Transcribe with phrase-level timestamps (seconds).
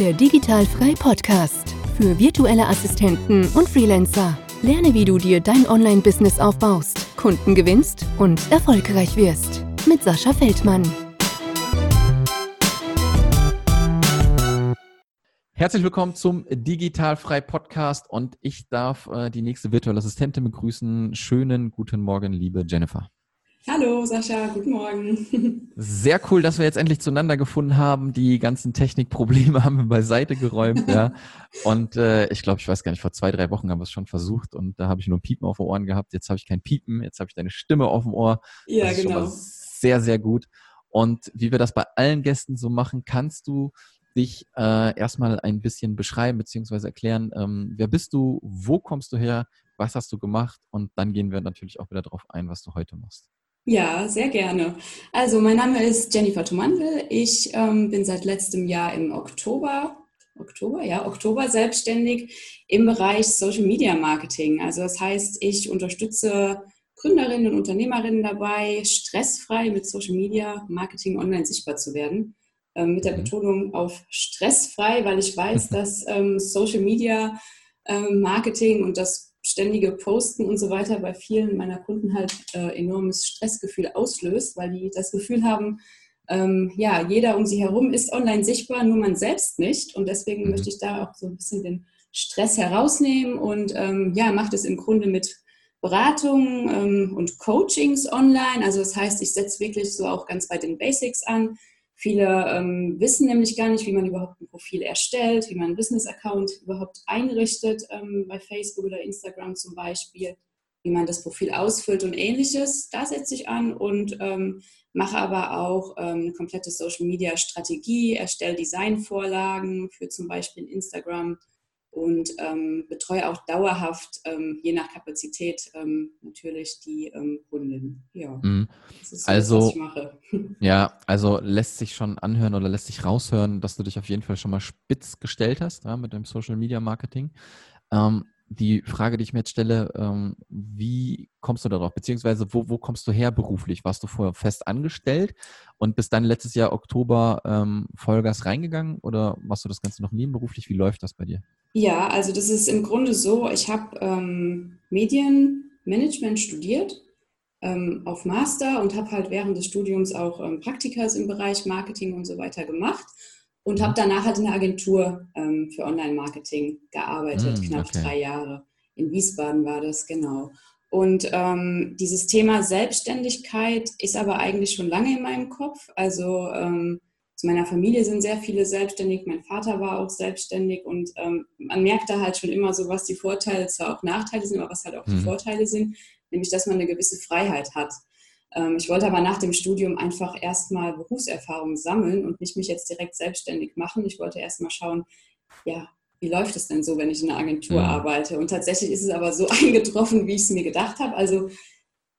[0.00, 4.36] Der Digitalfrei Podcast für virtuelle Assistenten und Freelancer.
[4.60, 9.64] Lerne, wie du dir dein Online-Business aufbaust, Kunden gewinnst und erfolgreich wirst.
[9.86, 10.82] Mit Sascha Feldmann.
[15.52, 21.14] Herzlich willkommen zum Digitalfrei Podcast und ich darf äh, die nächste virtuelle Assistentin begrüßen.
[21.14, 23.10] Schönen guten Morgen, liebe Jennifer.
[23.66, 25.72] Hallo Sascha, guten Morgen.
[25.76, 28.12] Sehr cool, dass wir jetzt endlich zueinander gefunden haben.
[28.12, 30.86] Die ganzen Technikprobleme haben wir beiseite geräumt.
[30.86, 31.14] ja.
[31.64, 33.90] Und äh, ich glaube, ich weiß gar nicht, vor zwei, drei Wochen haben wir es
[33.90, 36.12] schon versucht und da habe ich nur ein Piepen auf den Ohren gehabt.
[36.12, 38.42] Jetzt habe ich kein Piepen, jetzt habe ich deine Stimme auf dem Ohr.
[38.66, 39.26] Ja, das genau.
[39.28, 40.44] sehr, sehr gut.
[40.90, 43.72] Und wie wir das bei allen Gästen so machen, kannst du
[44.14, 46.86] dich äh, erstmal ein bisschen beschreiben bzw.
[46.86, 49.46] erklären, ähm, wer bist du, wo kommst du her,
[49.78, 52.74] was hast du gemacht und dann gehen wir natürlich auch wieder darauf ein, was du
[52.74, 53.30] heute machst.
[53.66, 54.74] Ja, sehr gerne.
[55.10, 57.06] Also mein Name ist Jennifer Thomandl.
[57.08, 60.04] Ich ähm, bin seit letztem Jahr im Oktober,
[60.38, 64.60] Oktober, ja, Oktober selbstständig im Bereich Social Media Marketing.
[64.60, 66.62] Also das heißt, ich unterstütze
[66.96, 72.36] Gründerinnen und Unternehmerinnen dabei, stressfrei mit Social Media Marketing online sichtbar zu werden.
[72.74, 73.24] Ähm, mit der mhm.
[73.24, 77.40] Betonung auf stressfrei, weil ich weiß, dass ähm, Social Media
[77.86, 82.76] ähm, Marketing und das ständige Posten und so weiter bei vielen meiner Kunden halt äh,
[82.76, 85.78] enormes Stressgefühl auslöst, weil die das Gefühl haben,
[86.28, 89.94] ähm, ja, jeder um sie herum ist online sichtbar, nur man selbst nicht.
[89.94, 90.50] Und deswegen mhm.
[90.50, 94.64] möchte ich da auch so ein bisschen den Stress herausnehmen und ähm, ja, mache das
[94.64, 95.36] im Grunde mit
[95.80, 98.64] Beratungen ähm, und Coachings online.
[98.64, 101.58] Also das heißt, ich setze wirklich so auch ganz bei den Basics an.
[102.04, 105.76] Viele ähm, wissen nämlich gar nicht, wie man überhaupt ein Profil erstellt, wie man einen
[105.76, 110.36] Business-Account überhaupt einrichtet, ähm, bei Facebook oder Instagram zum Beispiel,
[110.82, 112.90] wie man das Profil ausfüllt und ähnliches.
[112.90, 114.60] Da setze ich an und ähm,
[114.92, 121.38] mache aber auch ähm, eine komplette Social-Media-Strategie, erstelle Designvorlagen für zum Beispiel Instagram
[121.94, 128.02] und ähm, betreue auch dauerhaft, ähm, je nach Kapazität, ähm, natürlich die ähm, Kunden.
[128.12, 128.68] Ja, mhm.
[129.02, 129.72] so, also,
[130.60, 134.22] Ja, also lässt sich schon anhören oder lässt sich raushören, dass du dich auf jeden
[134.22, 137.30] Fall schon mal spitz gestellt hast ja, mit dem Social Media Marketing.
[137.92, 141.94] Ähm, die Frage, die ich mir jetzt stelle, ähm, wie kommst du darauf?
[141.94, 143.84] Beziehungsweise wo, wo kommst du her beruflich?
[143.84, 145.34] Warst du vorher fest angestellt
[145.78, 147.40] und bist dann letztes Jahr Oktober
[147.94, 150.68] Vollgas reingegangen oder machst du das Ganze noch nebenberuflich?
[150.68, 151.40] Wie läuft das bei dir?
[151.76, 157.02] Ja, also das ist im Grunde so, ich habe ähm, Medienmanagement studiert
[157.62, 162.14] ähm, auf Master und habe halt während des Studiums auch ähm, Praktikas im Bereich Marketing
[162.14, 163.04] und so weiter gemacht
[163.64, 168.02] und habe danach halt in der Agentur ähm, für Online-Marketing gearbeitet, mm, knapp okay.
[168.02, 168.64] drei Jahre.
[168.94, 170.52] In Wiesbaden war das, genau.
[170.90, 175.88] Und ähm, dieses Thema Selbstständigkeit ist aber eigentlich schon lange in meinem Kopf.
[175.96, 177.00] Also ähm,
[177.36, 179.26] zu meiner Familie sind sehr viele selbstständig.
[179.26, 183.04] Mein Vater war auch selbstständig und ähm, man merkt da halt schon immer so, was
[183.04, 185.18] die Vorteile, zwar auch Nachteile sind, aber was halt auch mhm.
[185.18, 185.96] die Vorteile sind,
[186.30, 187.92] nämlich dass man eine gewisse Freiheit hat.
[188.54, 192.88] Ähm, ich wollte aber nach dem Studium einfach erstmal Berufserfahrung sammeln und nicht mich jetzt
[192.88, 194.06] direkt selbstständig machen.
[194.06, 195.04] Ich wollte erstmal schauen,
[195.64, 195.88] ja,
[196.20, 197.86] wie läuft es denn so, wenn ich in einer Agentur ja.
[197.86, 198.38] arbeite?
[198.38, 201.14] Und tatsächlich ist es aber so eingetroffen, wie ich es mir gedacht habe.
[201.16, 201.50] Also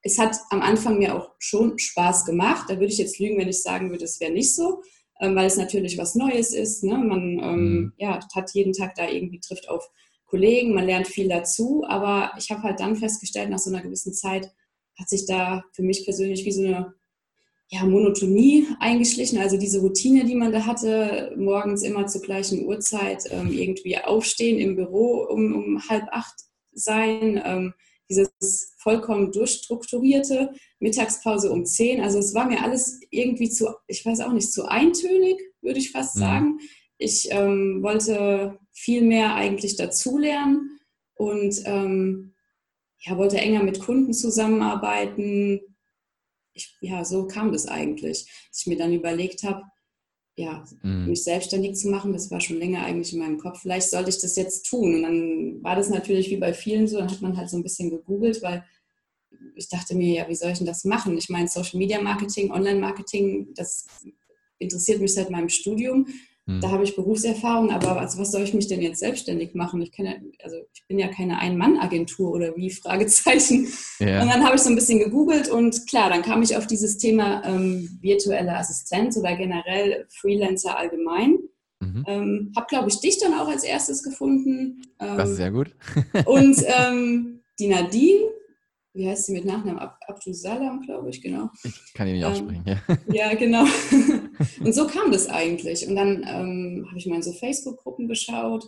[0.01, 2.65] es hat am Anfang mir auch schon Spaß gemacht.
[2.69, 4.83] Da würde ich jetzt lügen, wenn ich sagen würde, es wäre nicht so,
[5.19, 6.83] ähm, weil es natürlich was Neues ist.
[6.83, 6.97] Ne?
[6.97, 7.93] Man ähm, mhm.
[7.97, 9.89] ja, hat jeden Tag da irgendwie trifft auf
[10.25, 11.85] Kollegen, man lernt viel dazu.
[11.87, 14.51] Aber ich habe halt dann festgestellt, nach so einer gewissen Zeit,
[14.97, 16.93] hat sich da für mich persönlich wie so eine
[17.69, 19.39] ja, Monotonie eingeschlichen.
[19.39, 24.59] Also diese Routine, die man da hatte, morgens immer zur gleichen Uhrzeit ähm, irgendwie aufstehen
[24.59, 26.35] im Büro um, um halb acht
[26.71, 27.73] sein, ähm,
[28.09, 32.01] dieses vollkommen durchstrukturierte, Mittagspause um zehn.
[32.01, 35.91] Also es war mir alles irgendwie zu, ich weiß auch nicht, zu eintönig, würde ich
[35.91, 36.19] fast mhm.
[36.19, 36.59] sagen.
[36.97, 40.79] Ich ähm, wollte viel mehr eigentlich dazulernen
[41.15, 42.35] und ähm,
[42.99, 45.61] ja, wollte enger mit Kunden zusammenarbeiten.
[46.53, 49.63] Ich, ja, so kam das eigentlich, dass ich mir dann überlegt habe,
[50.37, 51.07] ja, mhm.
[51.07, 52.13] mich selbstständig zu machen.
[52.13, 53.61] Das war schon länger eigentlich in meinem Kopf.
[53.61, 54.95] Vielleicht sollte ich das jetzt tun.
[54.95, 57.63] Und dann war das natürlich wie bei vielen so, dann hat man halt so ein
[57.63, 58.65] bisschen gegoogelt, weil
[59.55, 61.17] ich dachte mir, ja, wie soll ich denn das machen?
[61.17, 63.87] Ich meine, Social Media Marketing, Online Marketing, das
[64.59, 66.07] interessiert mich seit meinem Studium.
[66.47, 66.61] Hm.
[66.61, 69.81] Da habe ich Berufserfahrung, aber also was soll ich mich denn jetzt selbstständig machen?
[69.81, 70.13] Ich kann ja,
[70.43, 73.67] also ich bin ja keine Ein-Mann-Agentur oder wie, Fragezeichen.
[73.99, 74.21] Ja.
[74.21, 76.97] Und dann habe ich so ein bisschen gegoogelt und klar, dann kam ich auf dieses
[76.97, 81.39] Thema ähm, virtuelle Assistenz oder generell Freelancer allgemein.
[81.79, 82.03] Mhm.
[82.07, 84.83] Ähm, habe, glaube ich, dich dann auch als erstes gefunden.
[84.99, 85.75] Ähm, das ist sehr gut.
[86.25, 88.21] und ähm, die Nadine
[88.95, 89.79] wie heißt sie mit Nachnamen?
[89.79, 91.49] Ab Abdul Salam, glaube ich, genau.
[91.63, 92.79] Ich kann ihn nicht ähm, aussprechen, ja.
[93.13, 93.65] Ja, genau.
[94.63, 95.87] und so kam das eigentlich.
[95.87, 98.65] Und dann ähm, habe ich mal in so Facebook-Gruppen geschaut.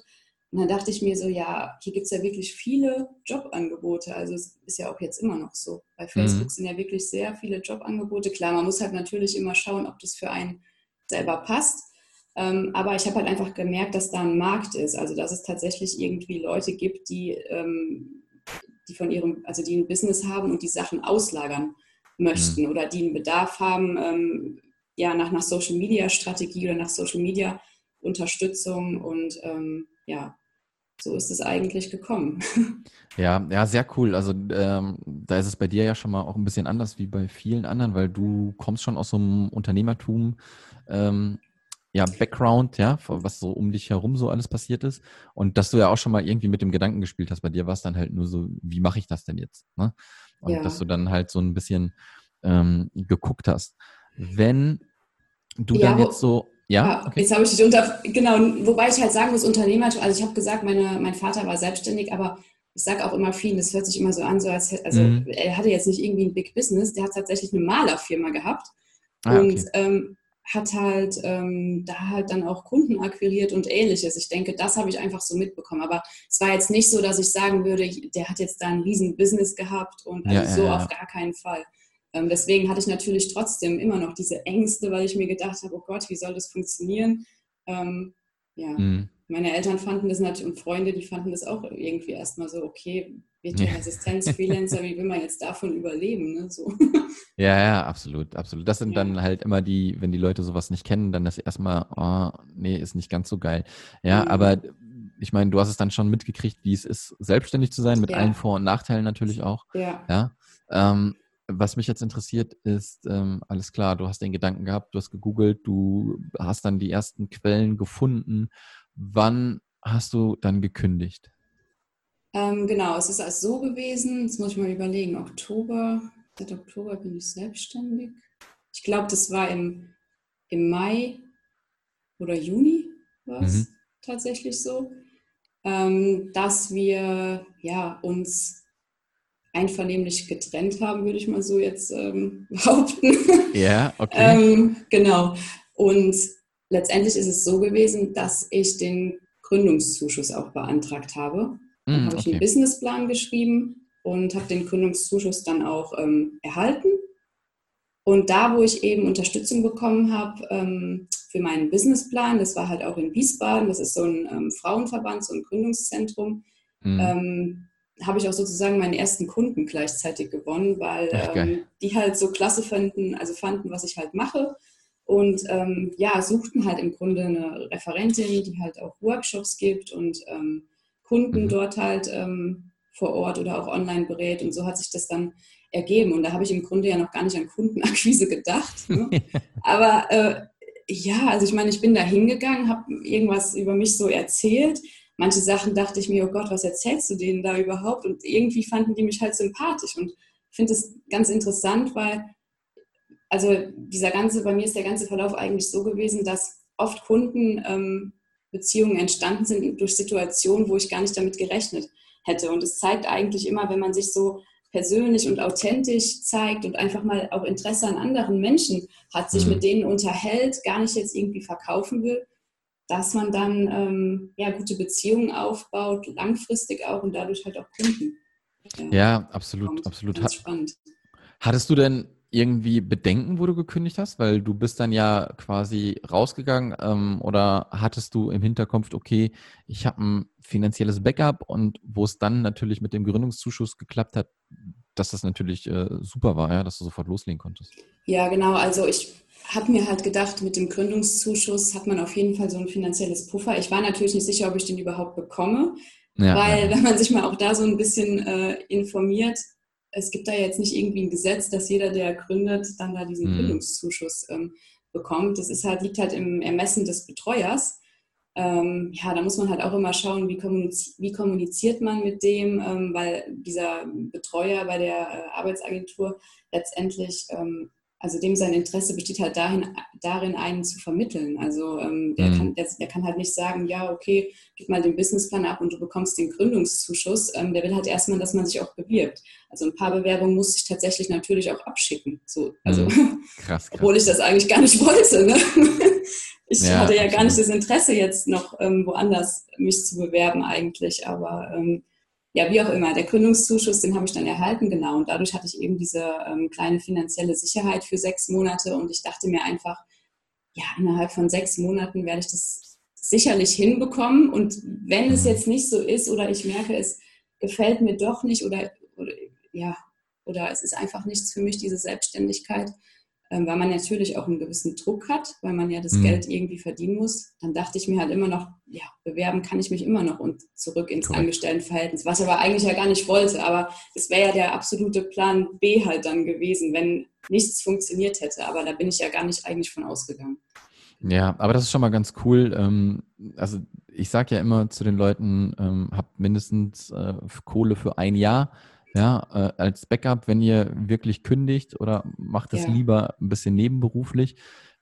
[0.52, 4.16] Und dann dachte ich mir so, ja, hier gibt es ja wirklich viele Jobangebote.
[4.16, 5.84] Also es ist ja auch jetzt immer noch so.
[5.98, 6.50] Bei Facebook mhm.
[6.50, 8.30] sind ja wirklich sehr viele Jobangebote.
[8.30, 10.62] Klar, man muss halt natürlich immer schauen, ob das für einen
[11.08, 11.84] selber passt.
[12.36, 14.96] Ähm, aber ich habe halt einfach gemerkt, dass da ein Markt ist.
[14.96, 18.24] Also dass es tatsächlich irgendwie Leute gibt, die ähm,
[18.88, 21.76] die von ihrem, also die ein Business haben und die Sachen auslagern
[22.18, 22.70] möchten mhm.
[22.70, 24.62] oder die einen Bedarf haben, ähm,
[24.96, 27.62] ja, nach einer Social Media Strategie oder nach Social Media
[28.00, 30.36] Unterstützung und ähm, ja,
[31.02, 32.40] so ist es eigentlich gekommen.
[33.16, 34.14] Ja, ja, sehr cool.
[34.14, 37.08] Also ähm, da ist es bei dir ja schon mal auch ein bisschen anders wie
[37.08, 40.36] bei vielen anderen, weil du kommst schon aus so einem Unternehmertum,
[40.88, 41.40] ähm,
[41.98, 45.02] ja, Background, ja, was so um dich herum so alles passiert ist.
[45.34, 47.66] Und dass du ja auch schon mal irgendwie mit dem Gedanken gespielt hast, bei dir
[47.66, 49.66] war es dann halt nur so, wie mache ich das denn jetzt?
[49.76, 49.96] Ne?
[50.40, 50.62] Und ja.
[50.62, 51.96] dass du dann halt so ein bisschen
[52.44, 53.76] ähm, geguckt hast.
[54.16, 54.80] Wenn
[55.58, 57.22] du ja, dann jetzt so, ja, ah, okay.
[57.22, 60.36] jetzt habe ich dich unter, genau, wobei ich halt sagen muss, Unternehmertum, also ich habe
[60.36, 62.38] gesagt, meine, mein Vater war selbstständig, aber
[62.76, 65.26] ich sage auch immer vielen, das hört sich immer so an, so als also mhm.
[65.30, 68.68] er hatte jetzt nicht irgendwie ein Big Business, der hat tatsächlich eine Malerfirma gehabt.
[69.26, 69.70] Ah, und okay.
[69.74, 70.18] ähm,
[70.54, 74.16] hat halt ähm, da halt dann auch Kunden akquiriert und ähnliches.
[74.16, 75.82] Ich denke, das habe ich einfach so mitbekommen.
[75.82, 78.82] Aber es war jetzt nicht so, dass ich sagen würde, der hat jetzt da ein
[78.82, 80.78] riesen Business gehabt und also ja, so ja, ja.
[80.78, 81.66] auf gar keinen Fall.
[82.14, 85.76] Ähm, deswegen hatte ich natürlich trotzdem immer noch diese Ängste, weil ich mir gedacht habe,
[85.76, 87.26] oh Gott, wie soll das funktionieren?
[87.66, 88.14] Ähm,
[88.56, 89.10] ja, mhm.
[89.28, 93.16] meine Eltern fanden das natürlich und Freunde, die fanden das auch irgendwie erstmal so, okay,
[93.42, 96.34] virtuelle Assistenz, Freelancer, wie will man jetzt davon überleben?
[96.34, 96.50] Ne?
[96.50, 96.74] So.
[97.40, 98.68] Ja, ja, absolut, absolut.
[98.68, 98.96] Das sind ja.
[98.96, 102.76] dann halt immer die, wenn die Leute sowas nicht kennen, dann das erstmal, oh, nee,
[102.78, 103.64] ist nicht ganz so geil.
[104.02, 104.28] Ja, mhm.
[104.30, 104.58] aber
[105.20, 108.10] ich meine, du hast es dann schon mitgekriegt, wie es ist, selbstständig zu sein, mit
[108.10, 108.18] ja.
[108.18, 109.66] allen Vor- und Nachteilen natürlich auch.
[109.76, 110.04] Ja.
[110.10, 110.32] ja?
[110.72, 111.16] Ähm,
[111.48, 115.12] was mich jetzt interessiert ist, ähm, alles klar, du hast den Gedanken gehabt, du hast
[115.12, 118.50] gegoogelt, du hast dann die ersten Quellen gefunden.
[118.96, 121.32] Wann hast du dann gekündigt?
[122.34, 126.02] Ähm, genau, es ist also so gewesen, jetzt muss ich mal überlegen, Oktober,
[126.38, 128.12] seit Oktober bin ich selbstständig.
[128.74, 129.90] Ich glaube, das war im,
[130.50, 131.20] im Mai
[132.20, 132.90] oder Juni
[133.26, 133.68] war es mhm.
[134.02, 134.92] tatsächlich so,
[135.64, 138.64] ähm, dass wir ja, uns
[139.54, 143.18] einvernehmlich getrennt haben, würde ich mal so jetzt ähm, behaupten.
[143.54, 144.16] Ja, okay.
[144.18, 145.36] ähm, genau.
[145.74, 146.16] Und
[146.70, 151.60] letztendlich ist es so gewesen, dass ich den Gründungszuschuss auch beantragt habe.
[151.88, 156.90] Dann mm, habe ich einen Businessplan geschrieben und habe den Gründungszuschuss dann auch ähm, erhalten.
[158.04, 162.84] Und da, wo ich eben Unterstützung bekommen habe ähm, für meinen Businessplan, das war halt
[162.84, 166.44] auch in Wiesbaden, das ist so ein ähm, Frauenverband, so ein Gründungszentrum,
[166.82, 167.68] mhm.
[168.02, 172.64] habe ich auch sozusagen meinen ersten Kunden gleichzeitig gewonnen, weil ähm, die halt so klasse
[172.64, 174.56] fanden, also fanden, was ich halt mache.
[175.04, 180.18] Und ähm, ja, suchten halt im Grunde eine Referentin, die halt auch Workshops gibt und
[180.28, 180.64] ähm,
[181.08, 181.50] Kunden mhm.
[181.50, 184.42] dort halt ähm, vor Ort oder auch online berät.
[184.42, 185.34] Und so hat sich das dann
[185.72, 186.14] ergeben.
[186.14, 188.90] Und da habe ich im Grunde ja noch gar nicht an Kundenakquise gedacht.
[188.90, 189.10] Ne?
[189.62, 190.46] Aber äh,
[190.90, 194.82] ja, also ich meine, ich bin da hingegangen, habe irgendwas über mich so erzählt.
[195.18, 198.06] Manche Sachen dachte ich mir, oh Gott, was erzählst du denen da überhaupt?
[198.06, 199.96] Und irgendwie fanden die mich halt sympathisch.
[199.98, 200.12] Und
[200.52, 202.24] ich finde es ganz interessant, weil,
[203.30, 207.64] also dieser ganze, bei mir ist der ganze Verlauf eigentlich so gewesen, dass oft Kunden
[207.68, 208.14] ähm,
[208.52, 211.90] Beziehungen entstanden sind durch Situationen, wo ich gar nicht damit gerechnet
[212.24, 212.52] hätte.
[212.52, 217.04] Und es zeigt eigentlich immer, wenn man sich so persönlich und authentisch zeigt und einfach
[217.04, 219.54] mal auch Interesse an anderen Menschen hat, sich mhm.
[219.54, 222.26] mit denen unterhält, gar nicht jetzt irgendwie verkaufen will,
[222.88, 228.18] dass man dann ähm, ja, gute Beziehungen aufbaut, langfristig auch und dadurch halt auch Kunden.
[228.78, 230.20] Äh, ja, absolut, absolut.
[230.20, 230.74] Ganz spannend.
[231.40, 234.20] Hattest du denn irgendwie Bedenken, wo du gekündigt hast?
[234.20, 239.32] Weil du bist dann ja quasi rausgegangen ähm, oder hattest du im Hinterkopf, okay,
[239.66, 244.30] ich habe ein finanzielles Backup und wo es dann natürlich mit dem Gründungszuschuss geklappt hat,
[244.96, 247.74] dass das natürlich äh, super war, ja, dass du sofort loslegen konntest.
[248.06, 248.54] Ja, genau.
[248.54, 249.14] Also ich
[249.48, 253.28] habe mir halt gedacht, mit dem Gründungszuschuss hat man auf jeden Fall so ein finanzielles
[253.28, 253.58] Puffer.
[253.58, 255.76] Ich war natürlich nicht sicher, ob ich den überhaupt bekomme,
[256.16, 256.76] ja, weil ja.
[256.76, 259.40] wenn man sich mal auch da so ein bisschen äh, informiert,
[259.92, 263.32] es gibt da jetzt nicht irgendwie ein Gesetz, dass jeder, der gründet, dann da diesen
[263.32, 263.38] mhm.
[263.38, 264.54] Gründungszuschuss ähm,
[264.92, 265.38] bekommt.
[265.38, 267.80] Das ist halt, liegt halt im Ermessen des Betreuers.
[268.36, 272.22] Ähm, ja, da muss man halt auch immer schauen, wie, kommuniz wie kommuniziert man mit
[272.22, 276.20] dem, ähm, weil dieser Betreuer bei der äh, Arbeitsagentur
[276.52, 281.38] letztendlich ähm, also dem sein Interesse besteht halt dahin, darin, einen zu vermitteln.
[281.40, 282.38] Also ähm, der, mhm.
[282.38, 285.74] kann, der, der, kann halt nicht sagen, ja, okay, gib mal den Businessplan ab und
[285.74, 287.32] du bekommst den Gründungszuschuss.
[287.36, 289.24] Ähm, der will halt erstmal, dass man sich auch bewirbt.
[289.50, 292.22] Also ein paar Bewerbungen muss ich tatsächlich natürlich auch abschicken.
[292.26, 293.24] So, also, mhm.
[293.38, 293.70] krass, krass.
[293.74, 295.26] obwohl ich das eigentlich gar nicht wollte.
[295.26, 295.36] Ne?
[296.50, 297.12] Ich ja, hatte ja absolut.
[297.12, 301.06] gar nicht das Interesse, jetzt noch ähm, woanders mich zu bewerben eigentlich.
[301.06, 301.84] Aber ähm,
[302.38, 304.96] ja, wie auch immer, der Gründungszuschuss, den habe ich dann erhalten, genau.
[304.98, 308.76] Und dadurch hatte ich eben diese ähm, kleine finanzielle Sicherheit für sechs Monate.
[308.78, 309.76] Und ich dachte mir einfach,
[310.54, 314.30] ja, innerhalb von sechs Monaten werde ich das sicherlich hinbekommen.
[314.32, 315.32] Und wenn es mhm.
[315.32, 317.00] jetzt nicht so ist oder ich merke, es
[317.40, 319.14] gefällt mir doch nicht oder, oder
[319.52, 319.76] ja,
[320.24, 322.70] oder es ist einfach nichts für mich, diese Selbstständigkeit,
[323.30, 326.04] ähm, weil man natürlich auch einen gewissen Druck hat, weil man ja das mhm.
[326.04, 327.34] Geld irgendwie verdienen muss.
[327.42, 330.44] Dann dachte ich mir halt immer noch, ja, bewerben kann ich mich immer noch und
[330.56, 331.20] zurück ins Correct.
[331.20, 333.44] Angestelltenverhältnis, was ich aber eigentlich ja gar nicht wollte.
[333.44, 338.48] Aber das wäre ja der absolute Plan B halt dann gewesen, wenn nichts funktioniert hätte.
[338.48, 340.38] Aber da bin ich ja gar nicht eigentlich von ausgegangen.
[341.02, 342.56] Ja, aber das ist schon mal ganz cool.
[342.58, 343.04] Ähm,
[343.36, 347.14] also ich sage ja immer zu den Leuten, ähm, habt mindestens äh,
[347.46, 348.52] Kohle für ein Jahr
[348.98, 352.72] ja, äh, als Backup, wenn ihr wirklich kündigt oder macht es ja.
[352.72, 354.36] lieber ein bisschen nebenberuflich.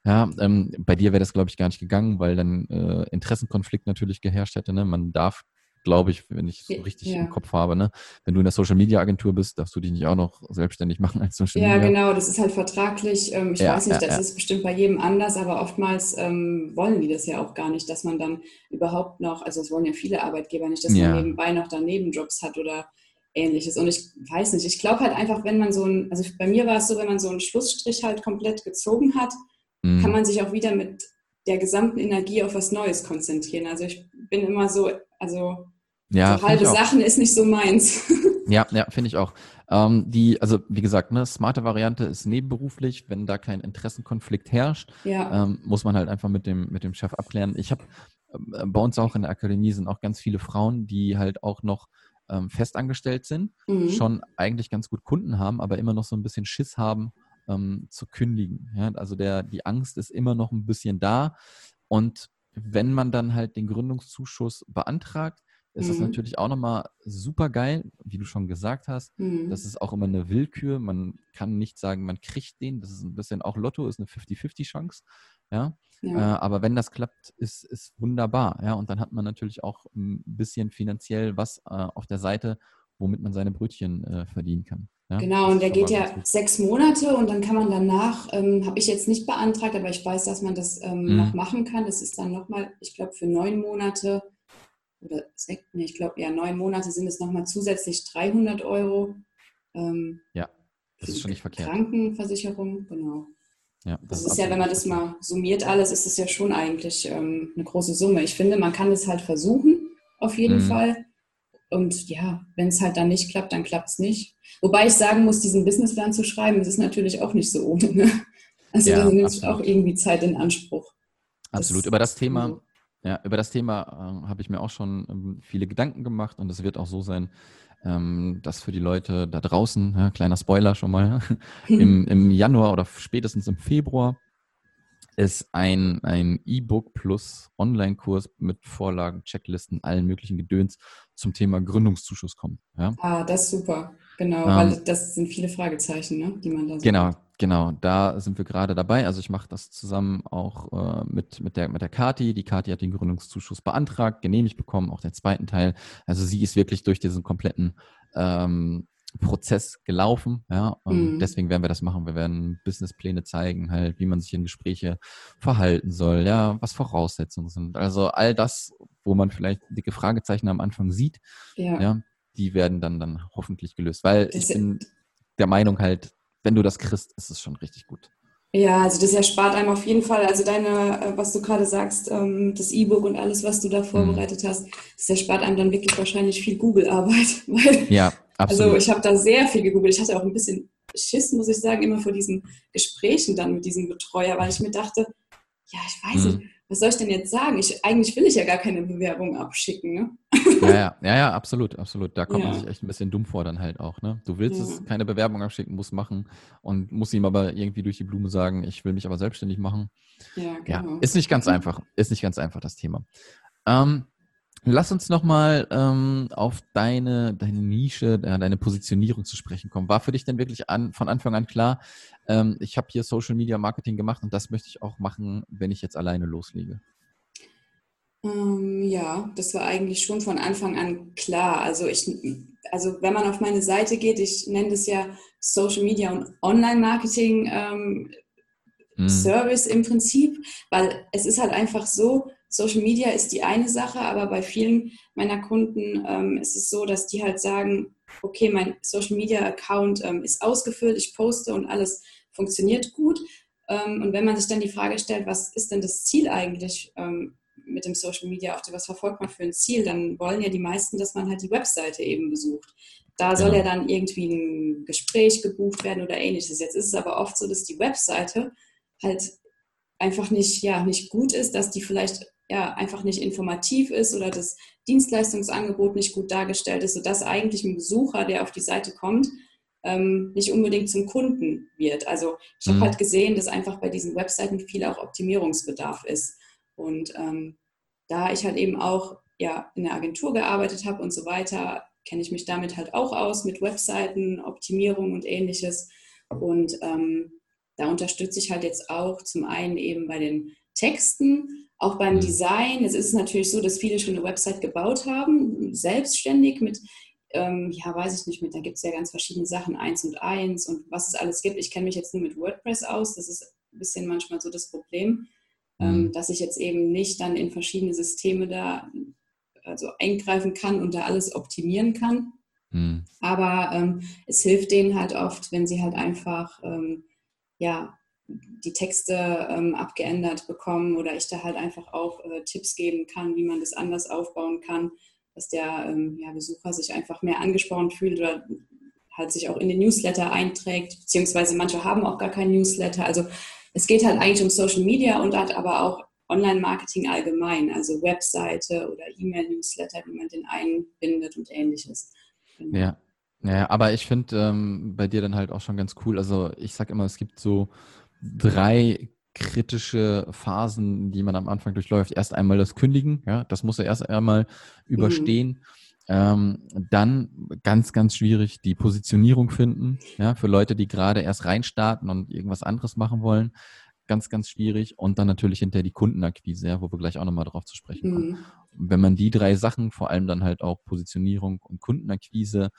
[0.06, 3.88] Ja, ähm, bei dir wäre das, glaube ich, gar nicht gegangen, weil dann äh, Interessenkonflikt
[3.88, 4.72] natürlich geherrscht hätte.
[4.72, 4.86] Ne?
[4.86, 5.42] Man darf,
[5.84, 7.22] glaube ich, wenn ich es so richtig ja.
[7.22, 7.90] im Kopf habe, ne?
[8.24, 11.00] wenn du in der Social Media Agentur bist, darfst du dich nicht auch noch selbstständig
[11.00, 11.78] machen als Social Media.
[11.78, 13.34] Ja, genau, das ist halt vertraglich.
[13.34, 17.02] Ähm, ich ja, weiß nicht, das ist bestimmt bei jedem anders, aber oftmals ähm, wollen
[17.02, 19.94] die das ja auch gar nicht, dass man dann überhaupt noch, also das wollen ja
[19.94, 22.86] viele Arbeitgeber nicht, dass man nebenbei noch daneben Jobs hat oder
[23.36, 23.78] ähnliches.
[23.78, 26.66] Und ich weiß nicht, ich glaube halt einfach, wenn man so ein, also bei mir
[26.66, 29.34] war es so, wenn man so einen Schlussstrich halt komplett gezogen hat,
[29.84, 30.02] mhm.
[30.02, 31.04] kann man sich auch wieder mit
[31.48, 33.68] der gesamten Energie auf was Neues konzentrieren.
[33.68, 34.90] Also ich bin immer so,
[35.20, 35.68] also
[36.10, 38.04] ja, so halbe Sachen ist nicht so meins.
[38.48, 39.34] Ja, ja, finde ich auch.
[39.72, 44.94] Ähm, die, also wie gesagt, ne, smarte Variante ist nebenberuflich, wenn da kein Interessenkonflikt herrscht,
[45.04, 45.44] ja.
[45.44, 47.56] ähm, muss man halt einfach mit dem, mit dem Chef abklären.
[47.58, 47.84] Ich habe
[48.32, 51.64] äh, bei uns auch in der Akademie sind auch ganz viele Frauen, die halt auch
[51.64, 51.88] noch
[52.30, 53.90] ähm, festangestellt sind, mhm.
[53.90, 57.12] schon eigentlich ganz gut Kunden haben, aber immer noch so ein bisschen Schiss haben
[57.48, 58.70] ähm, zu kündigen.
[58.76, 58.92] Ja?
[58.96, 61.36] Also der, die Angst ist immer noch ein bisschen da.
[61.88, 65.42] Und wenn man dann halt den Gründungszuschuss beantragt,
[65.74, 65.90] ist mhm.
[65.90, 69.18] das natürlich auch nochmal super geil, wie du schon gesagt hast.
[69.20, 69.50] Mhm.
[69.50, 70.80] Das ist auch immer eine Willkür.
[70.80, 72.80] Man kann nicht sagen, man kriegt den.
[72.80, 75.04] Das ist ein bisschen auch Lotto, ist eine 50-50-Chance.
[75.52, 75.78] Ja?
[76.06, 76.36] Ja.
[76.36, 78.60] Äh, aber wenn das klappt, ist, ist wunderbar.
[78.64, 82.58] Ja, und dann hat man natürlich auch ein bisschen finanziell was äh, auf der Seite,
[83.00, 84.88] womit man seine Brötchen äh, verdienen kann.
[85.10, 85.18] Ja?
[85.18, 88.88] Genau, und der geht ja sechs Monate und dann kann man danach, ähm, habe ich
[88.88, 91.16] jetzt nicht beantragt, aber ich weiß, dass man das ähm, mhm.
[91.18, 91.86] noch machen kann.
[91.86, 94.24] Das ist dann nochmal, ich glaube, für neun Monate
[95.02, 99.16] oder sechs, nee, ich glaube, ja, neun Monate sind es nochmal zusätzlich 300 Euro.
[99.76, 100.50] Ähm, ja,
[101.00, 101.70] das ist schon nicht verkehrt.
[101.70, 103.28] Krankenversicherung, genau.
[103.86, 106.52] Ja, das, das ist ja, wenn man das mal summiert alles, ist es ja schon
[106.52, 108.24] eigentlich ähm, eine große Summe.
[108.24, 110.68] Ich finde, man kann es halt versuchen, auf jeden mhm.
[110.68, 111.06] Fall.
[111.70, 114.36] Und ja, wenn es halt dann nicht klappt, dann klappt es nicht.
[114.62, 117.94] Wobei ich sagen muss, diesen Businessplan zu schreiben, das ist natürlich auch nicht so ohne.
[117.94, 118.12] Ne?
[118.72, 120.92] Also ja, das nimmt auch irgendwie Zeit in Anspruch.
[121.52, 121.84] Absolut.
[121.84, 122.60] Das, über das Thema,
[123.04, 126.52] ja, über das Thema äh, habe ich mir auch schon ähm, viele Gedanken gemacht und
[126.52, 127.30] es wird auch so sein,
[127.86, 131.22] ähm, dass für die Leute da draußen, ja, kleiner Spoiler schon mal,
[131.68, 134.18] im, im Januar oder spätestens im Februar
[135.18, 140.78] ist ein, ein E-Book plus Online-Kurs mit Vorlagen, Checklisten, allen möglichen Gedöns
[141.16, 142.60] zum Thema Gründungszuschuss kommt.
[142.78, 142.94] Ja?
[143.00, 143.96] Ah, das ist super.
[144.18, 147.72] Genau, ähm, weil das sind viele Fragezeichen, ne, die man da so Genau, genau.
[147.82, 149.06] Da sind wir gerade dabei.
[149.06, 152.34] Also ich mache das zusammen auch äh, mit, mit, der, mit der Kati.
[152.34, 155.76] Die Kati hat den Gründungszuschuss beantragt, genehmigt bekommen, auch den zweiten Teil.
[156.06, 157.76] Also sie ist wirklich durch diesen kompletten
[158.16, 158.88] ähm,
[159.20, 161.20] Prozess gelaufen, ja, und mhm.
[161.20, 162.06] deswegen werden wir das machen.
[162.06, 164.98] Wir werden Businesspläne zeigen, halt, wie man sich in Gespräche
[165.40, 167.78] verhalten soll, ja, was Voraussetzungen sind.
[167.78, 168.74] Also all das,
[169.06, 171.20] wo man vielleicht dicke Fragezeichen am Anfang sieht,
[171.56, 172.02] ja, ja
[172.38, 174.04] die werden dann, dann hoffentlich gelöst.
[174.04, 174.80] Weil ich bin
[175.38, 176.14] der Meinung halt,
[176.44, 178.10] wenn du das kriegst, ist es schon richtig gut.
[178.54, 182.10] Ja, also das erspart einem auf jeden Fall, also deine, äh, was du gerade sagst,
[182.10, 183.86] ähm, das E-Book und alles, was du da mhm.
[183.86, 184.48] vorbereitet mhm.
[184.48, 187.44] hast, das erspart einem dann wirklich wahrscheinlich viel Google-Arbeit.
[187.90, 188.76] ja, absolut.
[188.76, 189.96] Also ich habe da sehr viel gegoogelt.
[189.96, 193.66] Ich hatte auch ein bisschen Schiss, muss ich sagen, immer vor diesen Gesprächen dann mit
[193.66, 195.06] diesem Betreuer, weil ich mir dachte,
[195.74, 196.38] ja, ich weiß mhm.
[196.38, 197.60] nicht, was soll ich denn jetzt sagen?
[197.60, 199.94] Ich, eigentlich will ich ja gar keine Bewerbung abschicken.
[199.94, 200.10] Ne?
[200.62, 202.18] Ja, ja, ja, ja, absolut, absolut.
[202.18, 202.50] Da kommt ja.
[202.50, 204.02] man sich echt ein bisschen dumm vor dann halt auch.
[204.02, 204.22] Ne?
[204.26, 204.66] Du willst ja.
[204.66, 206.28] es keine Bewerbung abschicken, musst machen
[206.62, 209.90] und musst ihm aber irgendwie durch die Blume sagen, ich will mich aber selbstständig machen.
[210.36, 210.96] Ja, genau.
[210.96, 211.82] ja ist nicht ganz einfach.
[211.96, 213.06] Ist nicht ganz einfach, das Thema.
[213.68, 214.06] Ähm,
[214.68, 219.88] Lass uns nochmal ähm, auf deine, deine Nische, deine Positionierung zu sprechen kommen.
[219.88, 221.80] War für dich denn wirklich an, von Anfang an klar,
[222.28, 225.70] ähm, ich habe hier Social Media Marketing gemacht und das möchte ich auch machen, wenn
[225.70, 226.82] ich jetzt alleine loslege?
[228.24, 231.62] Ähm, ja, das war eigentlich schon von Anfang an klar.
[231.62, 232.10] Also ich,
[232.72, 236.82] also wenn man auf meine Seite geht, ich nenne das ja Social Media und Online
[236.82, 238.12] Marketing ähm,
[238.98, 239.10] mhm.
[239.10, 240.38] Service im Prinzip,
[240.72, 244.94] weil es ist halt einfach so, Social Media ist die eine Sache, aber bei vielen
[245.14, 250.02] meiner Kunden ähm, ist es so, dass die halt sagen, okay, mein Social Media Account
[250.06, 253.20] ähm, ist ausgefüllt, ich poste und alles funktioniert gut.
[253.68, 256.94] Ähm, und wenn man sich dann die Frage stellt, was ist denn das Ziel eigentlich
[256.96, 260.60] ähm, mit dem Social Media, was verfolgt man für ein Ziel, dann wollen ja die
[260.60, 262.74] meisten, dass man halt die Webseite eben besucht.
[263.18, 266.60] Da soll ja dann irgendwie ein Gespräch gebucht werden oder ähnliches.
[266.60, 268.54] Jetzt ist es aber oft so, dass die Webseite
[269.04, 269.30] halt
[270.00, 274.30] einfach nicht, ja, nicht gut ist, dass die vielleicht ja, einfach nicht informativ ist oder
[274.30, 279.28] das Dienstleistungsangebot nicht gut dargestellt ist, sodass eigentlich ein Besucher, der auf die Seite kommt,
[279.84, 282.08] ähm, nicht unbedingt zum Kunden wird.
[282.08, 282.84] Also ich habe mhm.
[282.84, 286.38] halt gesehen, dass einfach bei diesen Webseiten viel auch Optimierungsbedarf ist.
[286.76, 287.58] Und ähm,
[288.08, 292.22] da ich halt eben auch ja, in der Agentur gearbeitet habe und so weiter, kenne
[292.22, 295.90] ich mich damit halt auch aus mit Webseiten, Optimierung und ähnliches.
[296.30, 297.32] Und ähm,
[297.78, 302.22] da unterstütze ich halt jetzt auch zum einen eben bei den Texten, auch beim mhm.
[302.22, 302.84] Design.
[302.84, 306.80] Es ist natürlich so, dass viele schon eine Website gebaut haben, selbstständig mit,
[307.32, 310.22] ähm, ja, weiß ich nicht, mit, da gibt es ja ganz verschiedene Sachen, eins und
[310.22, 311.58] eins und was es alles gibt.
[311.58, 314.70] Ich kenne mich jetzt nur mit WordPress aus, das ist ein bisschen manchmal so das
[314.70, 315.28] Problem,
[315.80, 316.12] ähm, mhm.
[316.14, 318.90] dass ich jetzt eben nicht dann in verschiedene Systeme da
[319.64, 322.34] also eingreifen kann und da alles optimieren kann.
[322.70, 323.06] Mhm.
[323.20, 327.04] Aber ähm, es hilft denen halt oft, wenn sie halt einfach ähm,
[327.58, 333.06] ja, die Texte ähm, abgeändert bekommen oder ich da halt einfach auch äh, Tipps geben
[333.08, 334.92] kann, wie man das anders aufbauen kann,
[335.36, 338.48] dass der ähm, ja, Besucher sich einfach mehr angesprochen fühlt oder
[339.16, 343.06] halt sich auch in den Newsletter einträgt, beziehungsweise manche haben auch gar keinen Newsletter.
[343.06, 343.26] Also
[343.74, 348.90] es geht halt eigentlich um Social Media und hat aber auch Online-Marketing allgemein, also Webseite
[348.92, 352.12] oder E-Mail-Newsletter, wie man den einbindet und ähnliches.
[352.58, 352.78] Genau.
[352.78, 352.98] Ja.
[353.44, 356.18] Ja, aber ich finde ähm, bei dir dann halt auch schon ganz cool.
[356.18, 357.70] Also ich sag immer, es gibt so
[358.38, 362.14] drei kritische Phasen, die man am Anfang durchläuft.
[362.14, 364.48] Erst einmal das Kündigen, ja, das muss er erst einmal
[364.88, 365.48] überstehen.
[365.48, 365.58] Mhm.
[366.08, 372.10] Ähm, dann ganz, ganz schwierig die Positionierung finden, ja, für Leute, die gerade erst reinstarten
[372.10, 373.52] und irgendwas anderes machen wollen.
[374.08, 375.00] Ganz, ganz schwierig.
[375.00, 378.14] Und dann natürlich hinter die Kundenakquise, ja, wo wir gleich auch nochmal drauf zu sprechen
[378.14, 378.30] kommen.
[378.30, 378.38] Mhm.
[378.78, 382.70] Wenn man die drei Sachen, vor allem dann halt auch Positionierung und Kundenakquise,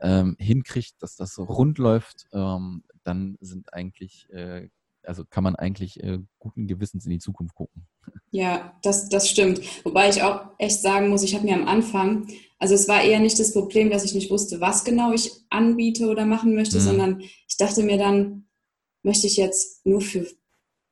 [0.00, 4.68] ähm, hinkriegt, dass das rund läuft, ähm, dann sind eigentlich äh,
[5.06, 7.86] also kann man eigentlich äh, guten Gewissens in die Zukunft gucken.
[8.30, 9.60] Ja, das, das stimmt.
[9.84, 12.26] Wobei ich auch echt sagen muss, ich habe mir am Anfang,
[12.58, 16.08] also es war eher nicht das Problem, dass ich nicht wusste, was genau ich anbiete
[16.08, 16.82] oder machen möchte, mhm.
[16.82, 18.46] sondern ich dachte mir dann,
[19.02, 20.26] möchte ich jetzt nur für,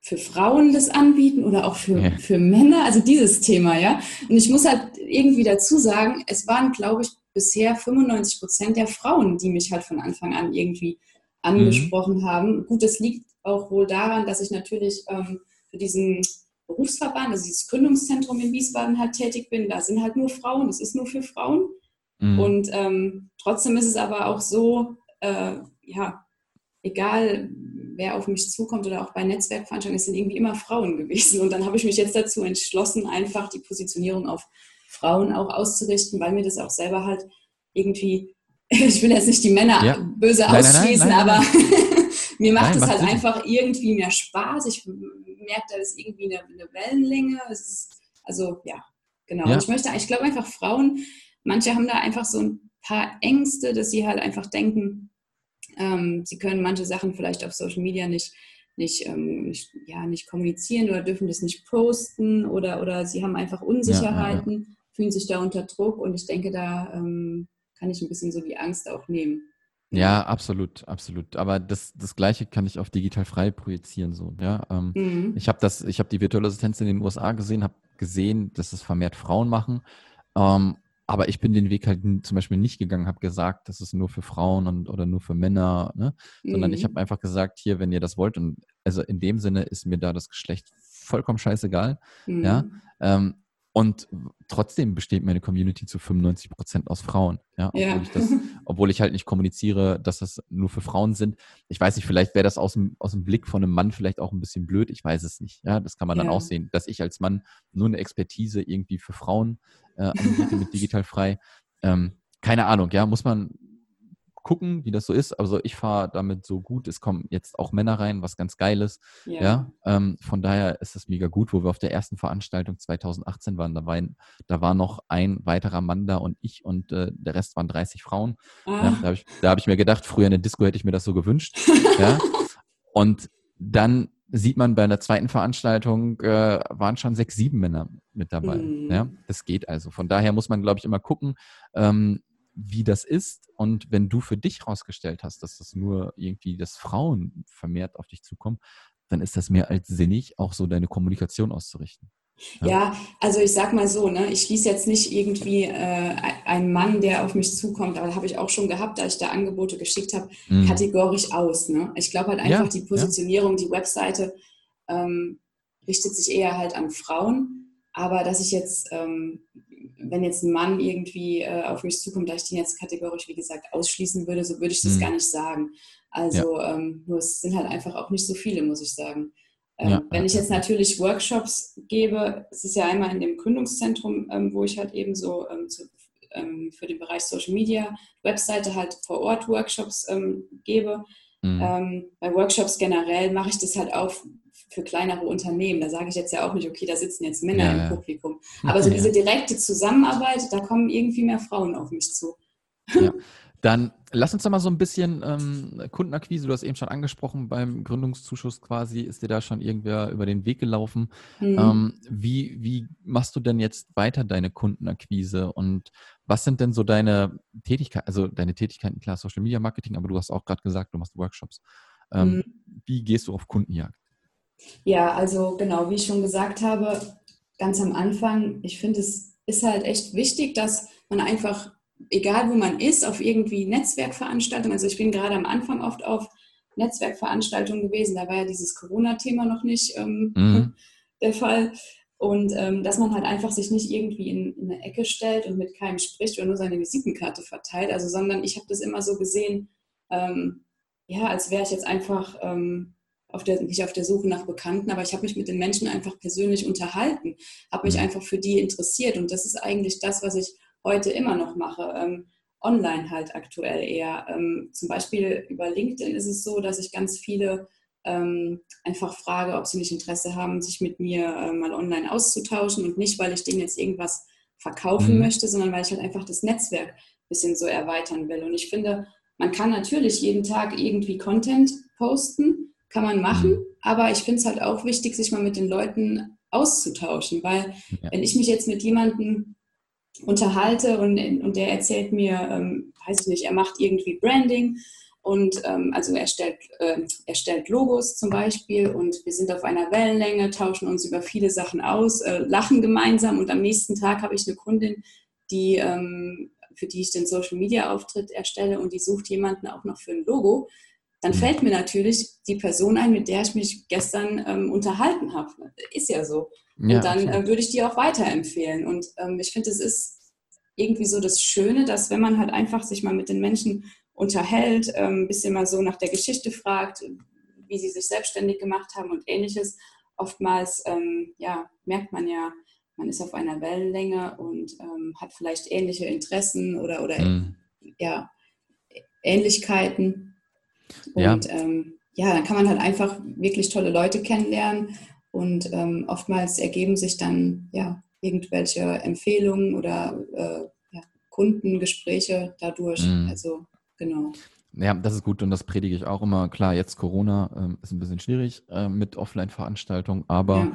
[0.01, 2.11] für Frauen das anbieten oder auch für, ja.
[2.19, 2.85] für Männer?
[2.85, 4.01] Also dieses Thema, ja.
[4.29, 8.87] Und ich muss halt irgendwie dazu sagen, es waren, glaube ich, bisher 95 Prozent der
[8.87, 10.99] Frauen, die mich halt von Anfang an irgendwie
[11.43, 12.25] angesprochen mhm.
[12.25, 12.67] haben.
[12.67, 16.23] Gut, es liegt auch wohl daran, dass ich natürlich ähm, für diesen
[16.67, 19.69] Berufsverband, also dieses Gründungszentrum in Wiesbaden halt tätig bin.
[19.69, 21.69] Da sind halt nur Frauen, es ist nur für Frauen.
[22.19, 22.39] Mhm.
[22.39, 26.25] Und ähm, trotzdem ist es aber auch so, äh, ja,
[26.83, 27.51] egal
[27.97, 31.41] wer auf mich zukommt oder auch bei Netzwerkveranstaltungen, es sind irgendwie immer Frauen gewesen.
[31.41, 34.47] Und dann habe ich mich jetzt dazu entschlossen, einfach die Positionierung auf
[34.89, 37.27] Frauen auch auszurichten, weil mir das auch selber halt
[37.75, 38.32] irgendwie,
[38.73, 39.99] ich will jetzt nicht die Männer ja.
[40.17, 41.47] böse nein, ausschließen, nein, nein, aber
[42.43, 43.09] Mir macht es halt Sinn.
[43.09, 44.67] einfach irgendwie mehr Spaß.
[44.67, 47.41] Ich merke, da ist irgendwie eine, eine Wellenlänge.
[47.49, 48.85] Ist, also ja,
[49.29, 49.47] genau.
[49.47, 49.55] Ja.
[49.55, 51.05] Und ich möchte, ich glaube einfach Frauen,
[51.45, 55.11] manche haben da einfach so ein paar Ängste, dass sie halt einfach denken,
[55.77, 58.33] ähm, sie können manche Sachen vielleicht auf Social Media nicht,
[58.75, 63.37] nicht, ähm, nicht, ja, nicht kommunizieren oder dürfen das nicht posten oder, oder sie haben
[63.37, 67.47] einfach Unsicherheiten, ja, fühlen sich da unter Druck und ich denke, da ähm,
[67.83, 69.43] kann ich ein bisschen so die Angst auch nehmen.
[69.91, 71.35] Ja, absolut, absolut.
[71.35, 74.15] Aber das, das Gleiche kann ich auf digital frei projizieren.
[74.15, 74.65] So, ja.
[74.71, 75.33] Ähm, mhm.
[75.35, 78.73] Ich habe das, ich habe die virtuelle Assistenz in den USA gesehen, habe gesehen, dass
[78.73, 79.83] es vermehrt Frauen machen.
[80.37, 80.77] Ähm,
[81.09, 84.09] aber ich bin den Weg halt zum Beispiel nicht gegangen, habe gesagt, das ist nur
[84.09, 86.15] für Frauen und oder nur für Männer, ne?
[86.45, 86.77] sondern mhm.
[86.77, 89.87] ich habe einfach gesagt, hier, wenn ihr das wollt, und also in dem Sinne ist
[89.87, 91.99] mir da das Geschlecht vollkommen scheißegal.
[92.27, 92.45] Mhm.
[92.45, 92.65] Ja,
[93.01, 93.42] ähm,
[93.75, 94.07] Und
[94.49, 97.39] trotzdem besteht meine Community zu 95 Prozent aus Frauen.
[97.57, 98.03] Ja, obwohl, ja.
[98.03, 98.31] Ich das,
[98.67, 101.37] obwohl ich halt nicht kommuniziere, dass das nur für Frauen sind.
[101.69, 104.21] Ich weiß nicht, vielleicht wäre das aus dem, aus dem Blick von einem Mann vielleicht
[104.21, 104.91] auch ein bisschen blöd.
[104.91, 105.65] Ich weiß es nicht.
[105.65, 106.33] Ja, das kann man dann ja.
[106.33, 109.59] auch sehen, dass ich als Mann nur eine Expertise irgendwie für Frauen
[109.97, 111.39] äh, anbiete mit digital frei.
[111.83, 113.51] Ähm, keine Ahnung, ja, muss man,
[114.43, 115.33] gucken, wie das so ist.
[115.33, 116.89] Also ich fahre damit so gut.
[116.89, 119.01] Es kommen jetzt auch Männer rein, was ganz Geiles.
[119.25, 119.43] Ja.
[119.43, 123.57] ja ähm, von daher ist das mega gut, wo wir auf der ersten Veranstaltung 2018
[123.57, 123.75] waren.
[123.75, 127.35] Da war, ein, da war noch ein weiterer Mann da und ich und äh, der
[127.35, 128.37] Rest waren 30 Frauen.
[128.67, 128.71] Ah.
[128.71, 130.93] Ja, da habe ich, hab ich mir gedacht, früher in der Disco hätte ich mir
[130.93, 131.59] das so gewünscht.
[131.99, 132.19] ja.
[132.93, 138.33] Und dann sieht man bei einer zweiten Veranstaltung, äh, waren schon sechs, sieben Männer mit
[138.33, 138.57] dabei.
[138.57, 138.91] Mhm.
[138.91, 139.91] Ja, das geht also.
[139.91, 141.35] Von daher muss man, glaube ich, immer gucken,
[141.75, 142.23] ähm,
[142.55, 143.51] wie das ist.
[143.57, 148.07] Und wenn du für dich herausgestellt hast, dass das nur irgendwie, dass Frauen vermehrt auf
[148.07, 148.59] dich zukommen,
[149.09, 152.11] dann ist das mehr als sinnig, auch so deine Kommunikation auszurichten.
[152.61, 156.73] Ja, ja also ich sag mal so, ne, ich schließe jetzt nicht irgendwie äh, einen
[156.73, 159.79] Mann, der auf mich zukommt, aber habe ich auch schon gehabt, da ich da Angebote
[159.79, 160.67] geschickt habe, mhm.
[160.67, 161.69] kategorisch aus.
[161.69, 161.93] Ne?
[161.95, 163.65] Ich glaube halt einfach, ja, die Positionierung, ja.
[163.65, 164.35] die Webseite
[164.89, 165.41] ähm,
[165.87, 167.59] richtet sich eher halt an Frauen.
[167.93, 169.41] Aber dass ich jetzt ähm,
[170.05, 173.35] wenn jetzt ein Mann irgendwie äh, auf mich zukommt, da ich den jetzt kategorisch, wie
[173.35, 175.01] gesagt, ausschließen würde, so würde ich das mhm.
[175.01, 175.71] gar nicht sagen.
[176.11, 176.75] Also ja.
[176.75, 179.33] ähm, nur es sind halt einfach auch nicht so viele, muss ich sagen.
[179.79, 180.03] Ähm, ja.
[180.11, 184.65] Wenn ich jetzt natürlich Workshops gebe, es ist ja einmal in dem Gründungszentrum, ähm, wo
[184.65, 185.89] ich halt eben so ähm, zu,
[186.33, 191.05] ähm, für den Bereich Social Media, Webseite halt vor Ort Workshops ähm, gebe.
[191.45, 192.05] Mhm.
[192.21, 194.15] bei Workshops generell mache ich das halt auch
[194.73, 195.81] für kleinere Unternehmen.
[195.81, 198.41] Da sage ich jetzt ja auch nicht, okay, da sitzen jetzt Männer ja, im Publikum.
[198.63, 198.95] Aber so ja.
[198.95, 202.37] diese direkte Zusammenarbeit, da kommen irgendwie mehr Frauen auf mich zu.
[202.95, 203.13] Ja.
[203.63, 207.49] Dann lass uns doch mal so ein bisschen ähm, Kundenakquise, du hast eben schon angesprochen,
[207.49, 211.13] beim Gründungszuschuss quasi ist dir da schon irgendwer über den Weg gelaufen.
[211.39, 211.59] Mhm.
[211.61, 215.93] Ähm, wie, wie machst du denn jetzt weiter deine Kundenakquise und
[216.27, 220.19] was sind denn so deine Tätigkeiten, also deine Tätigkeiten, klar, Social Media Marketing, aber du
[220.19, 221.61] hast auch gerade gesagt, du machst Workshops.
[222.13, 222.45] Ähm, mhm.
[222.85, 224.02] Wie gehst du auf Kundenjagd?
[224.85, 227.01] Ja, also genau, wie ich schon gesagt habe,
[227.59, 231.73] ganz am Anfang, ich finde, es ist halt echt wichtig, dass man einfach,
[232.11, 236.29] egal wo man ist, auf irgendwie Netzwerkveranstaltungen, also ich bin gerade am Anfang oft auf
[236.77, 240.75] Netzwerkveranstaltungen gewesen, da war ja dieses Corona-Thema noch nicht ähm, mhm.
[241.23, 241.73] der Fall.
[242.19, 245.59] Und ähm, dass man halt einfach sich nicht irgendwie in, in, eine Ecke stellt und
[245.59, 249.19] mit keinem spricht oder nur seine Visitenkarte verteilt, also sondern ich habe das immer so
[249.19, 249.71] gesehen,
[250.09, 250.65] ähm,
[251.09, 252.95] ja, als wäre ich jetzt einfach ähm,
[253.33, 255.89] auf der, nicht auf der Suche nach Bekannten, aber ich habe mich mit den Menschen
[255.89, 257.37] einfach persönlich unterhalten,
[257.71, 258.03] habe mich mhm.
[258.03, 260.53] einfach für die interessiert und das ist eigentlich das, was ich
[260.85, 261.95] heute immer noch mache.
[261.97, 262.27] Ähm,
[262.65, 264.27] online halt aktuell eher.
[264.29, 267.69] Ähm, zum Beispiel über LinkedIn ist es so, dass ich ganz viele
[268.05, 272.85] ähm, einfach frage, ob sie nicht Interesse haben, sich mit mir äh, mal online auszutauschen
[272.85, 274.27] und nicht, weil ich denen jetzt irgendwas
[274.59, 275.21] verkaufen mhm.
[275.21, 278.43] möchte, sondern weil ich halt einfach das Netzwerk ein bisschen so erweitern will.
[278.45, 279.07] Und ich finde,
[279.39, 283.67] man kann natürlich jeden Tag irgendwie Content posten, kann man machen, mhm.
[283.81, 288.11] aber ich finde es halt auch wichtig, sich mal mit den Leuten auszutauschen, weil ja.
[288.11, 289.55] wenn ich mich jetzt mit jemandem
[290.25, 294.77] unterhalte und, und der erzählt mir, ähm, weiß ich nicht, er macht irgendwie Branding
[295.23, 299.65] und ähm, also er stellt, äh, er stellt Logos zum Beispiel und wir sind auf
[299.65, 304.21] einer Wellenlänge, tauschen uns über viele Sachen aus, äh, lachen gemeinsam und am nächsten Tag
[304.23, 305.03] habe ich eine Kundin,
[305.51, 309.85] die ähm, für die ich den Social Media Auftritt erstelle und die sucht jemanden auch
[309.85, 310.69] noch für ein Logo
[311.23, 311.37] dann mhm.
[311.37, 315.53] fällt mir natürlich die Person ein, mit der ich mich gestern ähm, unterhalten habe.
[315.93, 316.51] Ist ja so.
[316.77, 318.87] Ja, und dann äh, würde ich die auch weiterempfehlen.
[318.87, 320.19] Und ähm, ich finde, es ist
[320.75, 324.91] irgendwie so das Schöne, dass wenn man halt einfach sich mal mit den Menschen unterhält,
[324.95, 327.03] ähm, ein bisschen mal so nach der Geschichte fragt,
[327.69, 329.79] wie sie sich selbstständig gemacht haben und ähnliches,
[330.17, 332.53] oftmals ähm, ja, merkt man ja,
[332.97, 337.57] man ist auf einer Wellenlänge und ähm, hat vielleicht ähnliche Interessen oder, oder mhm.
[337.99, 338.31] ja,
[339.23, 340.32] Ähnlichkeiten.
[341.15, 341.39] Und ja.
[341.49, 344.97] Ähm, ja, dann kann man halt einfach wirklich tolle Leute kennenlernen
[345.31, 353.07] und ähm, oftmals ergeben sich dann ja irgendwelche Empfehlungen oder äh, ja, Kundengespräche dadurch.
[353.07, 353.29] Mhm.
[353.31, 353.67] Also
[353.97, 354.33] genau.
[354.75, 356.49] Ja, das ist gut und das predige ich auch immer.
[356.49, 360.73] Klar, jetzt Corona ähm, ist ein bisschen schwierig äh, mit Offline-Veranstaltungen, aber ja.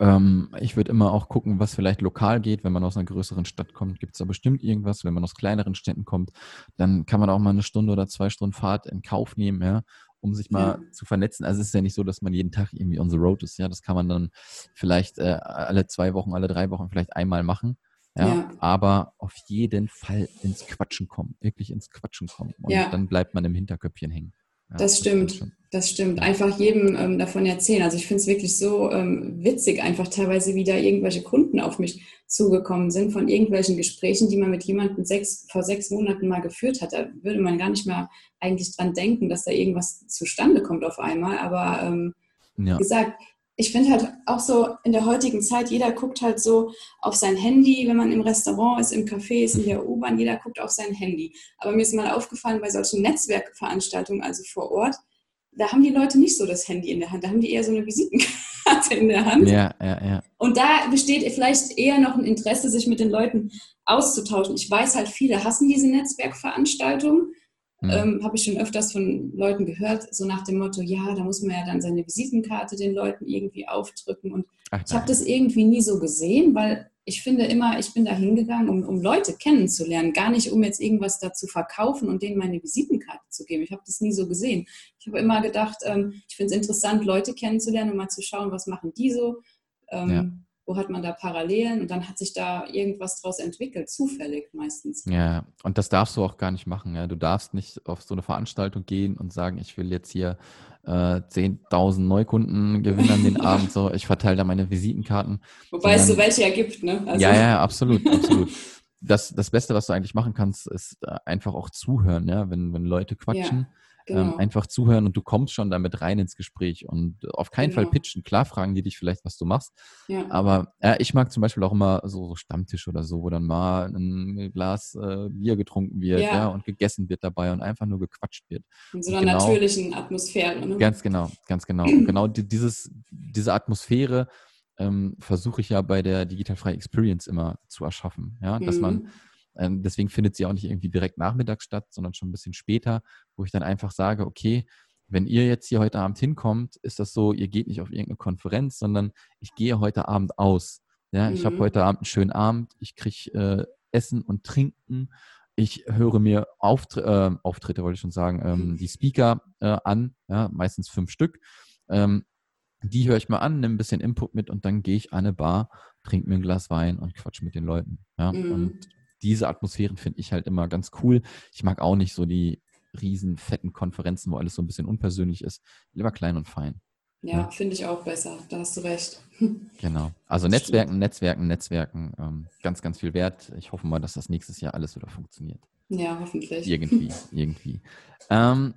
[0.00, 2.64] Ähm, ich würde immer auch gucken, was vielleicht lokal geht.
[2.64, 5.04] Wenn man aus einer größeren Stadt kommt, gibt es da bestimmt irgendwas.
[5.04, 6.30] Wenn man aus kleineren Städten kommt,
[6.76, 9.82] dann kann man auch mal eine Stunde oder zwei Stunden Fahrt in Kauf nehmen, ja,
[10.20, 10.92] um sich mal ja.
[10.92, 11.44] zu vernetzen.
[11.44, 13.58] Also es ist ja nicht so, dass man jeden Tag irgendwie on the road ist.
[13.58, 14.30] Ja, das kann man dann
[14.74, 17.76] vielleicht äh, alle zwei Wochen, alle drei Wochen vielleicht einmal machen.
[18.16, 22.52] Ja, ja, aber auf jeden Fall ins Quatschen kommen, wirklich ins Quatschen kommen.
[22.62, 22.88] Und ja.
[22.88, 24.32] dann bleibt man im Hinterköpfchen hängen.
[24.70, 25.32] Ja, das, das stimmt.
[25.32, 26.20] stimmt das stimmt.
[26.20, 27.82] Einfach jedem ähm, davon erzählen.
[27.82, 32.06] Also ich finde es wirklich so ähm, witzig, einfach teilweise wieder irgendwelche Kunden auf mich
[32.26, 36.80] zugekommen sind von irgendwelchen Gesprächen, die man mit jemandem sechs, vor sechs Monaten mal geführt
[36.80, 36.92] hat.
[36.94, 38.08] Da würde man gar nicht mehr
[38.40, 41.38] eigentlich dran denken, dass da irgendwas zustande kommt auf einmal.
[41.38, 42.14] Aber ähm,
[42.56, 42.74] ja.
[42.74, 43.20] wie gesagt,
[43.60, 47.36] ich finde halt auch so in der heutigen Zeit, jeder guckt halt so auf sein
[47.36, 50.70] Handy, wenn man im Restaurant ist, im Café ist, in der U-Bahn, jeder guckt auf
[50.70, 51.34] sein Handy.
[51.58, 54.94] Aber mir ist mal aufgefallen, bei solchen Netzwerkveranstaltungen, also vor Ort,
[55.50, 57.64] da haben die Leute nicht so das Handy in der Hand, da haben die eher
[57.64, 59.48] so eine Visitenkarte in der Hand.
[59.48, 60.22] Ja, ja, ja.
[60.38, 63.50] Und da besteht vielleicht eher noch ein Interesse, sich mit den Leuten
[63.86, 64.54] auszutauschen.
[64.54, 67.32] Ich weiß halt, viele hassen diese Netzwerkveranstaltungen.
[67.80, 67.90] Mhm.
[67.90, 71.42] Ähm, Habe ich schon öfters von Leuten gehört, so nach dem Motto, ja, da muss
[71.42, 74.32] man ja dann seine Visitenkarte den Leuten irgendwie aufdrücken.
[74.32, 78.04] Und Ach, ich habe das irgendwie nie so gesehen, weil ich finde immer, ich bin
[78.04, 82.36] da hingegangen, um, um Leute kennenzulernen, gar nicht, um jetzt irgendwas dazu verkaufen und denen
[82.36, 83.62] meine Visitenkarte zu geben.
[83.62, 84.66] Ich habe das nie so gesehen.
[84.98, 88.50] Ich habe immer gedacht, ähm, ich finde es interessant, Leute kennenzulernen und mal zu schauen,
[88.50, 89.40] was machen die so,
[89.90, 90.30] ähm, ja.
[90.68, 95.06] Wo hat man da Parallelen und dann hat sich da irgendwas draus entwickelt, zufällig meistens.
[95.06, 96.94] Ja, und das darfst du auch gar nicht machen.
[96.94, 97.06] Ja?
[97.06, 100.36] Du darfst nicht auf so eine Veranstaltung gehen und sagen, ich will jetzt hier
[100.84, 103.72] äh, 10.000 Neukunden gewinnen an den Abend.
[103.72, 105.40] So, ich verteile da meine Visitenkarten.
[105.70, 107.02] Wobei Sondern, es so welche ergibt, ne?
[107.06, 107.22] Also.
[107.22, 108.50] Ja, ja, absolut, absolut.
[109.00, 112.74] Das, das Beste, was du eigentlich machen kannst, ist äh, einfach auch zuhören, ja, wenn,
[112.74, 113.60] wenn Leute quatschen.
[113.60, 113.66] Ja.
[114.08, 114.32] Ähm, genau.
[114.32, 117.82] Ähm, einfach zuhören und du kommst schon damit rein ins Gespräch und auf keinen genau.
[117.82, 118.22] Fall pitchen.
[118.22, 119.72] Klar fragen die dich vielleicht, was du machst.
[120.08, 120.24] Ja.
[120.30, 123.44] Aber äh, ich mag zum Beispiel auch immer so, so Stammtisch oder so, wo dann
[123.44, 126.34] mal ein Glas äh, Bier getrunken wird ja.
[126.34, 126.46] ja.
[126.48, 128.64] und gegessen wird dabei und einfach nur gequatscht wird.
[128.92, 130.66] In so einer genau, natürlichen Atmosphäre.
[130.66, 130.76] Ne?
[130.78, 131.84] Ganz genau, ganz genau.
[131.84, 134.28] Und genau die, dieses, diese Atmosphäre
[134.78, 138.38] ähm, versuche ich ja bei der Digitalfreie Experience immer zu erschaffen.
[138.40, 138.80] Ja, dass mhm.
[138.80, 139.08] man
[139.54, 143.02] deswegen findet sie auch nicht irgendwie direkt nachmittags statt, sondern schon ein bisschen später,
[143.36, 144.66] wo ich dann einfach sage, okay,
[145.08, 148.16] wenn ihr jetzt hier heute Abend hinkommt, ist das so, ihr geht nicht auf irgendeine
[148.16, 150.82] Konferenz, sondern ich gehe heute Abend aus.
[151.12, 151.34] Ja, mhm.
[151.34, 155.10] ich habe heute Abend einen schönen Abend, ich kriege äh, Essen und Trinken,
[155.56, 160.14] ich höre mir Auftr äh, Auftritte, wollte ich schon sagen, ähm, die Speaker äh, an,
[160.28, 161.40] ja, meistens fünf Stück.
[161.88, 162.24] Ähm,
[162.82, 165.20] die höre ich mal an, nehme ein bisschen Input mit und dann gehe ich an
[165.20, 165.70] eine Bar,
[166.04, 167.98] trinke mir ein Glas Wein und quatsch mit den Leuten.
[168.18, 168.32] Ja?
[168.32, 168.52] Mhm.
[168.52, 168.88] Und
[169.22, 171.22] diese Atmosphären finde ich halt immer ganz cool.
[171.52, 172.62] Ich mag auch nicht so die
[173.00, 175.62] riesen fetten Konferenzen, wo alles so ein bisschen unpersönlich ist.
[175.92, 176.80] Lieber klein und fein.
[177.22, 177.50] Ja, ja.
[177.50, 178.38] finde ich auch besser.
[178.48, 179.20] Da hast du recht.
[179.80, 180.10] Genau.
[180.26, 180.98] Also Netzwerken.
[180.98, 182.12] Netzwerken, Netzwerken.
[182.18, 183.52] Ähm, ganz, ganz viel wert.
[183.56, 185.60] Ich hoffe mal, dass das nächstes Jahr alles wieder funktioniert.
[185.88, 186.66] Ja, hoffentlich.
[186.66, 187.80] Irgendwie, irgendwie.
[188.30, 188.74] Ähm,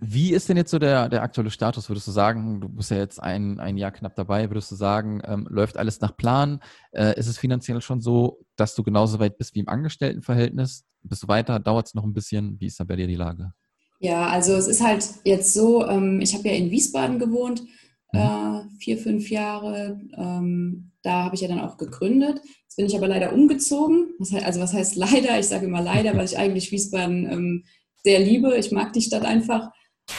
[0.00, 1.88] wie ist denn jetzt so der, der aktuelle Status?
[1.88, 5.20] Würdest du sagen, du bist ja jetzt ein, ein Jahr knapp dabei, würdest du sagen,
[5.24, 6.60] ähm, läuft alles nach Plan?
[6.92, 10.84] Äh, ist es finanziell schon so, dass du genauso weit bist wie im Angestelltenverhältnis?
[11.02, 11.58] Bist du weiter?
[11.58, 12.60] Dauert es noch ein bisschen?
[12.60, 13.52] Wie ist da bei dir die Lage?
[14.00, 17.62] Ja, also es ist halt jetzt so, ähm, ich habe ja in Wiesbaden gewohnt,
[18.12, 18.20] mhm.
[18.20, 20.00] äh, vier, fünf Jahre.
[20.16, 22.40] Ähm, da habe ich ja dann auch gegründet.
[22.62, 24.10] Jetzt bin ich aber leider umgezogen.
[24.20, 25.38] Was also was heißt leider?
[25.40, 27.64] Ich sage immer leider, weil ich eigentlich Wiesbaden ähm,
[28.04, 28.56] sehr liebe.
[28.56, 29.70] Ich mag die Stadt einfach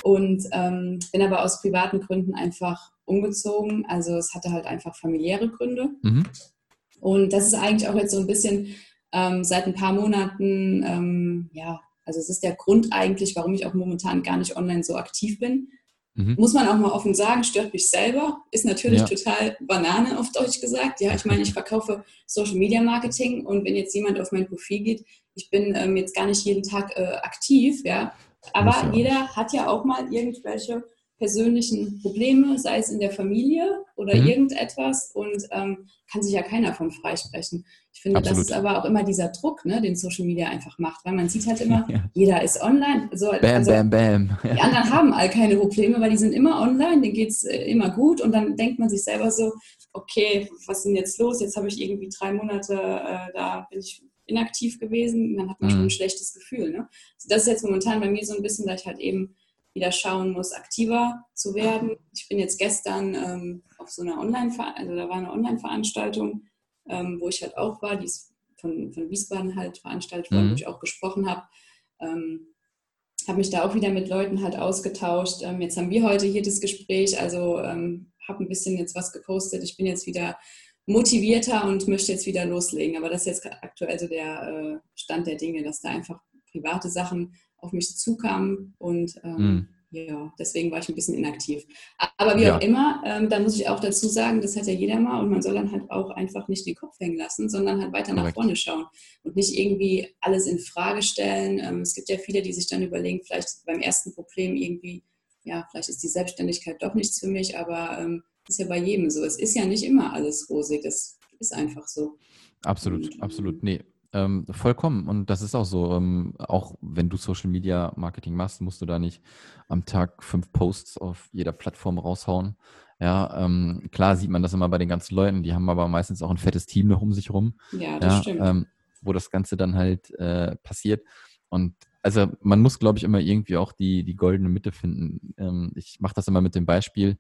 [0.04, 3.86] und ähm, bin aber aus privaten Gründen einfach umgezogen.
[3.88, 5.90] Also es hatte halt einfach familiäre Gründe.
[6.02, 6.26] Mhm.
[7.00, 8.76] Und das ist eigentlich auch jetzt so ein bisschen
[9.12, 13.66] ähm, seit ein paar Monaten, ähm, ja, also es ist der Grund eigentlich, warum ich
[13.66, 15.70] auch momentan gar nicht online so aktiv bin.
[16.16, 16.36] Mhm.
[16.38, 19.06] Muss man auch mal offen sagen, stört mich selber, ist natürlich ja.
[19.06, 21.02] total Banane auf Deutsch gesagt.
[21.02, 24.80] Ja, ich meine, ich verkaufe Social Media Marketing und wenn jetzt jemand auf mein Profil
[24.82, 28.14] geht, ich bin ähm, jetzt gar nicht jeden Tag äh, aktiv, ja,
[28.54, 30.84] aber jeder hat ja auch mal irgendwelche
[31.20, 34.26] persönlichen Probleme, sei es in der Familie oder mhm.
[34.26, 37.66] irgendetwas und ähm, kann sich ja keiner von freisprechen.
[37.94, 38.40] Ich finde, Absolut.
[38.40, 41.28] das ist aber auch immer dieser Druck, ne, den Social Media einfach macht, weil man
[41.28, 42.06] sieht halt immer, ja.
[42.14, 43.10] jeder ist online.
[43.14, 44.38] So, bam, also, bam, bam.
[44.44, 44.50] Ja.
[44.54, 47.66] Die anderen haben all keine Probleme, weil die sind immer online, denen geht es äh,
[47.66, 49.52] immer gut und dann denkt man sich selber so,
[49.92, 51.42] okay, was ist denn jetzt los?
[51.42, 55.70] Jetzt habe ich irgendwie drei Monate, äh, da bin ich inaktiv gewesen, dann hat man
[55.70, 55.74] mhm.
[55.74, 56.72] schon ein schlechtes Gefühl.
[56.72, 56.90] Ne?
[57.16, 59.36] Also das ist jetzt momentan bei mir so ein bisschen, dass ich halt eben
[59.74, 61.98] wieder schauen muss, aktiver zu werden.
[62.14, 66.44] Ich bin jetzt gestern ähm, auf so einer Online, also da war eine Online-Veranstaltung,
[66.88, 70.52] ähm, wo ich halt auch war, die ist von, von Wiesbaden halt veranstaltet worden, mhm.
[70.52, 71.44] wo ich auch gesprochen habe.
[72.02, 72.48] Ähm,
[73.28, 75.42] habe mich da auch wieder mit Leuten halt ausgetauscht.
[75.44, 79.12] Ähm, jetzt haben wir heute hier das Gespräch, also ähm, habe ein bisschen jetzt was
[79.12, 79.64] gepostet.
[79.64, 80.38] Ich bin jetzt wieder
[80.90, 82.98] motivierter und möchte jetzt wieder loslegen.
[82.98, 86.20] Aber das ist jetzt aktuell so der äh, Stand der Dinge, dass da einfach
[86.52, 89.96] private Sachen auf mich zukamen und ähm, mm.
[89.96, 91.64] ja, deswegen war ich ein bisschen inaktiv.
[92.18, 92.58] Aber wie ja.
[92.58, 95.30] auch immer, ähm, da muss ich auch dazu sagen, das hat ja jeder mal und
[95.30, 98.28] man soll dann halt auch einfach nicht den Kopf hängen lassen, sondern halt weiter Correct.
[98.28, 98.86] nach vorne schauen
[99.24, 101.60] und nicht irgendwie alles in Frage stellen.
[101.60, 105.04] Ähm, es gibt ja viele, die sich dann überlegen, vielleicht beim ersten Problem irgendwie,
[105.44, 109.10] ja, vielleicht ist die Selbstständigkeit doch nichts für mich, aber ähm, ist ja bei jedem
[109.10, 109.24] so.
[109.24, 112.18] Es ist ja nicht immer alles rosig, das ist einfach so.
[112.64, 113.56] Absolut, und, absolut.
[113.56, 115.08] Ähm, nee, ähm, vollkommen.
[115.08, 115.94] Und das ist auch so.
[115.94, 119.22] Ähm, auch wenn du Social Media Marketing machst, musst du da nicht
[119.68, 122.56] am Tag fünf Posts auf jeder Plattform raushauen.
[123.00, 126.22] Ja, ähm, klar sieht man das immer bei den ganzen Leuten, die haben aber meistens
[126.22, 127.54] auch ein fettes Team noch um sich rum.
[127.72, 128.42] Ja, das ja, stimmt.
[128.44, 128.66] Ähm,
[129.02, 131.06] wo das Ganze dann halt äh, passiert.
[131.48, 135.34] Und also man muss, glaube ich, immer irgendwie auch die, die goldene Mitte finden.
[135.38, 137.18] Ähm, ich mache das immer mit dem Beispiel.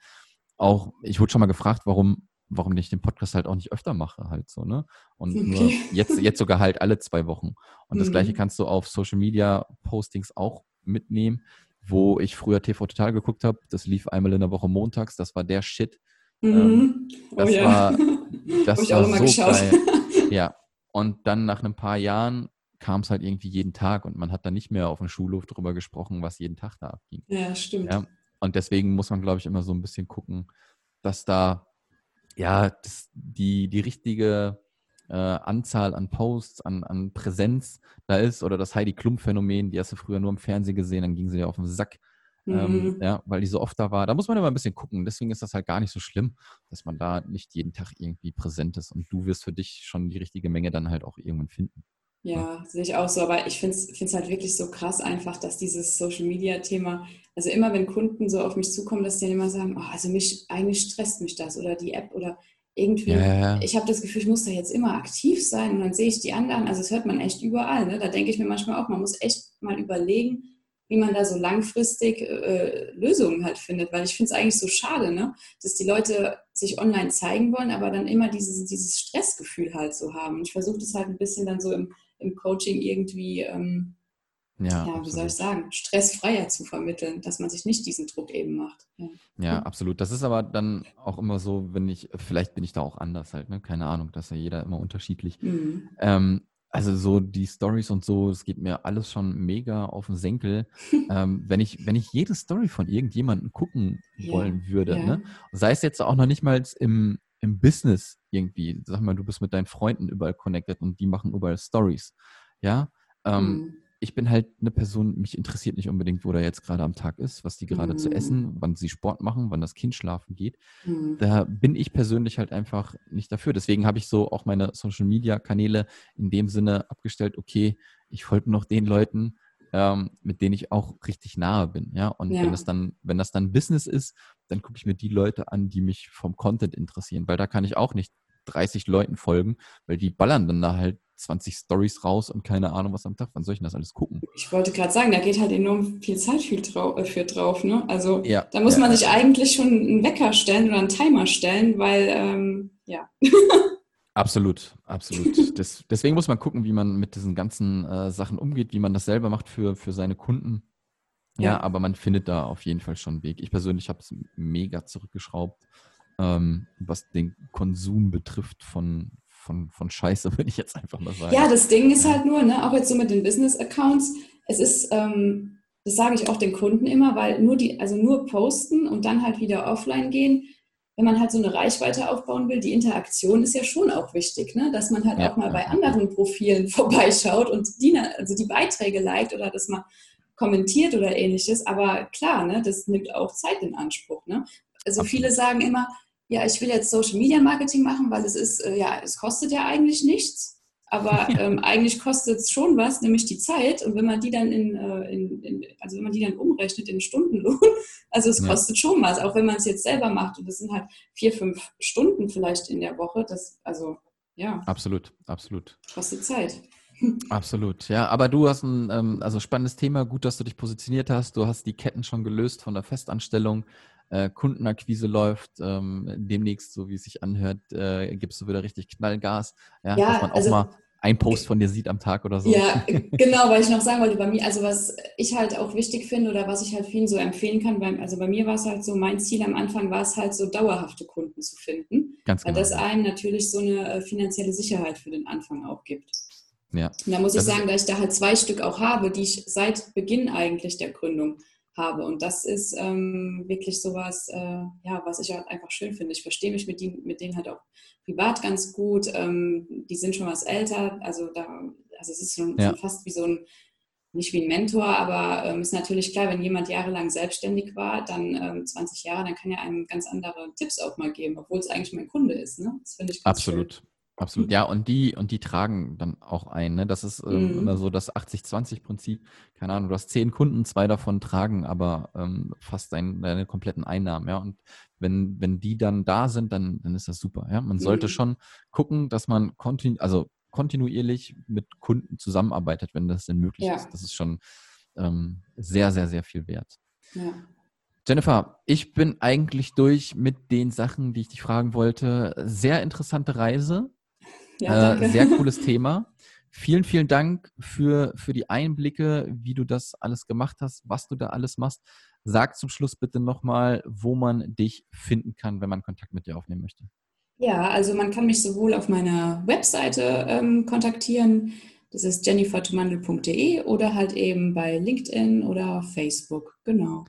[0.59, 3.93] Auch, ich wurde schon mal gefragt, warum warum ich den Podcast halt auch nicht öfter
[3.93, 4.85] mache, halt so, ne?
[5.17, 5.43] Und okay.
[5.43, 7.53] nur jetzt, jetzt sogar halt alle zwei Wochen.
[7.87, 7.99] Und mhm.
[7.99, 8.35] das gleiche mhm.
[8.35, 11.43] kannst du auf Social Media Postings auch mitnehmen,
[11.87, 13.59] wo ich früher TV Total geguckt habe.
[13.69, 15.99] Das lief einmal in der Woche montags, das war der Shit.
[16.41, 16.51] Mhm.
[16.51, 17.65] Ähm, oh das oh, ja.
[17.65, 17.91] war,
[18.65, 19.53] das war so geschaut.
[19.53, 19.71] geil.
[20.31, 20.55] Ja.
[20.91, 24.45] Und dann nach ein paar Jahren kam es halt irgendwie jeden Tag und man hat
[24.45, 27.23] dann nicht mehr auf dem Schulhof darüber gesprochen, was jeden Tag da abging.
[27.27, 27.91] Ja, stimmt.
[27.91, 28.03] Ja?
[28.39, 30.47] Und deswegen muss man, glaube ich, immer so ein bisschen gucken,
[31.01, 31.67] dass da
[32.39, 34.59] ja, das, die, die richtige
[35.09, 39.91] äh, Anzahl an Posts, an, an Präsenz da ist oder das Heidi Klum-Phänomen, die hast
[39.91, 41.99] du früher nur im Fernsehen gesehen, dann ging sie ja auf den Sack,
[42.47, 42.97] ähm, mhm.
[43.01, 44.07] ja, weil die so oft da war.
[44.07, 45.03] Da muss man immer ein bisschen gucken.
[45.05, 46.35] Deswegen ist das halt gar nicht so schlimm,
[46.69, 50.09] dass man da nicht jeden Tag irgendwie präsent ist und du wirst für dich schon
[50.09, 51.83] die richtige Menge dann halt auch irgendwann finden.
[52.21, 53.21] Ja, sehe ich auch so.
[53.21, 57.85] Aber ich finde es halt wirklich so krass einfach, dass dieses Social-Media-Thema, also immer wenn
[57.85, 61.21] Kunden so auf mich zukommen, dass die dann immer sagen, oh, also mich, eigentlich stresst
[61.21, 62.37] mich das oder die App oder
[62.75, 63.59] irgendwie, ja, ja, ja.
[63.61, 66.21] ich habe das Gefühl, ich muss da jetzt immer aktiv sein und dann sehe ich
[66.21, 67.85] die anderen, also das hört man echt überall.
[67.85, 67.99] Ne?
[67.99, 70.43] Da denke ich mir manchmal auch, man muss echt mal überlegen,
[70.87, 74.67] wie man da so langfristig äh, Lösungen halt findet, weil ich finde es eigentlich so
[74.67, 75.35] schade, ne?
[75.61, 80.13] dass die Leute sich online zeigen wollen, aber dann immer dieses, dieses Stressgefühl halt so
[80.13, 80.37] haben.
[80.37, 83.95] Und ich versuche das halt ein bisschen dann so im im Coaching irgendwie, ähm,
[84.59, 88.31] ja, ja wie soll ich sagen, stressfreier zu vermitteln, dass man sich nicht diesen Druck
[88.31, 88.87] eben macht.
[88.97, 89.07] Ja.
[89.37, 90.01] ja, absolut.
[90.01, 93.33] Das ist aber dann auch immer so, wenn ich, vielleicht bin ich da auch anders
[93.33, 93.61] halt, ne?
[93.61, 95.41] keine Ahnung, das ist ja jeder immer unterschiedlich.
[95.41, 95.89] Mhm.
[95.99, 100.17] Ähm, also so die Stories und so, es geht mir alles schon mega auf den
[100.17, 100.67] Senkel.
[101.09, 105.05] ähm, wenn ich, wenn ich jede Story von irgendjemandem gucken ja, wollen würde, ja.
[105.05, 105.23] ne?
[105.51, 109.41] sei es jetzt auch noch nicht mal im, im Business irgendwie, sag mal, du bist
[109.41, 112.13] mit deinen Freunden überall connected und die machen überall Stories.
[112.61, 112.91] Ja.
[113.25, 113.73] Ähm, mhm.
[114.01, 117.19] Ich bin halt eine Person, mich interessiert nicht unbedingt, wo der jetzt gerade am Tag
[117.19, 117.97] ist, was die gerade mhm.
[117.97, 120.57] zu essen, wann sie Sport machen, wann das Kind schlafen geht.
[120.85, 121.17] Mhm.
[121.19, 123.51] Da bin ich persönlich halt einfach nicht dafür.
[123.51, 127.77] Deswegen habe ich so auch meine Social Media Kanäle in dem Sinne abgestellt, okay,
[128.09, 129.35] ich folge noch den Leuten,
[129.73, 131.91] ähm, mit denen ich auch richtig nahe bin.
[131.93, 132.43] Ja, und ja.
[132.43, 134.15] wenn das dann, wenn das dann Business ist,
[134.49, 137.63] dann gucke ich mir die Leute an, die mich vom Content interessieren, weil da kann
[137.63, 138.11] ich auch nicht
[138.45, 139.57] 30 Leuten folgen,
[139.87, 143.29] weil die ballern dann da halt 20 Stories raus und keine Ahnung was am Tag.
[143.33, 144.21] Wann soll ich denn das alles gucken?
[144.35, 147.63] Ich wollte gerade sagen, da geht halt enorm viel Zeit für, für drauf.
[147.63, 147.83] Ne?
[147.89, 151.25] Also ja, da muss ja, man sich eigentlich schon einen Wecker stellen oder einen Timer
[151.27, 153.09] stellen, weil ähm, ja.
[154.15, 155.57] Absolut, absolut.
[155.57, 158.93] Das, deswegen muss man gucken, wie man mit diesen ganzen äh, Sachen umgeht, wie man
[158.93, 160.63] das selber macht für, für seine Kunden.
[161.39, 163.41] Ja, ja, aber man findet da auf jeden Fall schon einen Weg.
[163.41, 165.63] Ich persönlich habe es mega zurückgeschraubt,
[166.19, 171.33] ähm, was den Konsum betrifft von, von, von Scheiße, würde ich jetzt einfach mal sagen.
[171.33, 174.15] Ja, das Ding ist halt nur, ne, auch jetzt so mit den Business-Accounts,
[174.47, 178.25] es ist, ähm, das sage ich auch den Kunden immer, weil nur die, also nur
[178.25, 180.49] posten und dann halt wieder offline gehen,
[180.99, 184.53] wenn man halt so eine Reichweite aufbauen will, die Interaktion ist ja schon auch wichtig,
[184.55, 184.69] ne?
[184.73, 185.31] dass man halt ja.
[185.31, 189.83] auch mal bei anderen Profilen vorbeischaut und die, also die Beiträge liked oder dass man
[190.39, 191.67] kommentiert oder ähnliches.
[191.67, 194.25] Aber klar, ne, das nimmt auch Zeit in Anspruch.
[194.25, 194.45] Ne?
[194.85, 195.87] Also viele sagen immer,
[196.29, 199.51] ja, ich will jetzt Social Media Marketing machen, weil es ist, äh, ja, es kostet
[199.51, 200.55] ja eigentlich nichts.
[200.91, 203.83] Aber ähm, eigentlich kostet es schon was, nämlich die Zeit.
[203.85, 206.87] Und wenn man die dann in, äh, in, in, also wenn man die dann umrechnet
[206.87, 207.59] in Stundenlohn,
[208.11, 208.47] also es ja.
[208.47, 210.39] kostet schon was, auch wenn man es jetzt selber macht.
[210.39, 213.25] Und das sind halt vier, fünf Stunden vielleicht in der Woche.
[213.27, 213.97] Das, also
[214.35, 214.63] ja.
[214.67, 215.77] Absolut, absolut.
[215.93, 216.61] Kostet Zeit.
[217.29, 218.07] Absolut, ja.
[218.07, 220.03] Aber du hast ein ähm, also spannendes Thema.
[220.05, 221.37] Gut, dass du dich positioniert hast.
[221.37, 223.65] Du hast die Ketten schon gelöst von der Festanstellung.
[224.09, 225.51] Äh, Kundenakquise läuft.
[225.59, 229.53] Ähm, demnächst, so wie es sich anhört, äh, gibst du wieder richtig Knallgas.
[229.83, 230.69] Ja, ja dass man auch also, mal
[231.01, 232.51] ein Post von dir sieht am Tag oder so.
[232.51, 236.07] Ja, genau, weil ich noch sagen wollte, bei mir, also was ich halt auch wichtig
[236.07, 238.65] finde oder was ich halt vielen so empfehlen kann, beim, also bei mir war es
[238.65, 242.17] halt so, mein Ziel am Anfang war es halt so, dauerhafte Kunden zu finden.
[242.25, 242.55] Ganz genau.
[242.55, 246.11] Weil das einem natürlich so eine äh, finanzielle Sicherheit für den Anfang auch gibt.
[246.71, 246.87] Ja.
[247.05, 249.43] Und da muss ich sagen, dass ich da halt zwei Stück auch habe, die ich
[249.47, 251.39] seit Beginn eigentlich der Gründung
[251.75, 252.05] habe.
[252.05, 256.11] Und das ist ähm, wirklich sowas, äh, ja, was ich halt einfach schön finde.
[256.11, 257.61] Ich verstehe mich mit, die, mit denen halt auch
[258.05, 259.07] privat ganz gut.
[259.13, 261.47] Ähm, die sind schon was älter, also da,
[261.97, 262.75] also es ist schon, ja.
[262.75, 263.45] fast wie so ein,
[264.11, 268.35] nicht wie ein Mentor, aber ähm, ist natürlich klar, wenn jemand jahrelang selbstständig war, dann
[268.35, 271.69] ähm, 20 Jahre, dann kann er einem ganz andere Tipps auch mal geben, obwohl es
[271.69, 272.59] eigentlich mein Kunde ist.
[272.59, 272.73] Ne?
[272.81, 273.73] Das finde ich ganz Absolut.
[273.73, 273.88] Schön.
[274.19, 276.75] Absolut, ja, und die, und die tragen dann auch ein.
[276.75, 276.85] Ne?
[276.85, 277.59] Das ist ähm, mhm.
[277.59, 279.25] immer so das 80-20-Prinzip.
[279.55, 283.85] Keine Ahnung, du hast zehn Kunden, zwei davon tragen aber ähm, fast dein, deine kompletten
[283.85, 284.37] Einnahmen, ja.
[284.37, 284.57] Und
[284.99, 287.47] wenn, wenn die dann da sind, dann, dann ist das super.
[287.49, 287.61] Ja?
[287.61, 288.11] Man sollte mhm.
[288.11, 288.35] schon
[288.71, 293.75] gucken, dass man kontinu also kontinuierlich mit Kunden zusammenarbeitet, wenn das denn möglich ja.
[293.75, 293.89] ist.
[293.93, 294.39] Das ist schon
[294.97, 296.77] ähm, sehr, sehr, sehr viel wert.
[297.13, 297.33] Ja.
[298.07, 302.33] Jennifer, ich bin eigentlich durch mit den Sachen, die ich dich fragen wollte.
[302.45, 303.91] Sehr interessante Reise.
[304.59, 306.13] Ja, äh, sehr cooles Thema.
[306.51, 311.15] Vielen, vielen Dank für, für die Einblicke, wie du das alles gemacht hast, was du
[311.15, 311.81] da alles machst.
[312.23, 316.37] Sag zum Schluss bitte nochmal, wo man dich finden kann, wenn man Kontakt mit dir
[316.37, 316.85] aufnehmen möchte.
[317.37, 321.53] Ja, also man kann mich sowohl auf meiner Webseite ähm, kontaktieren,
[321.91, 326.59] das ist jennifertumandel.de oder halt eben bei LinkedIn oder Facebook.
[326.63, 327.05] Genau.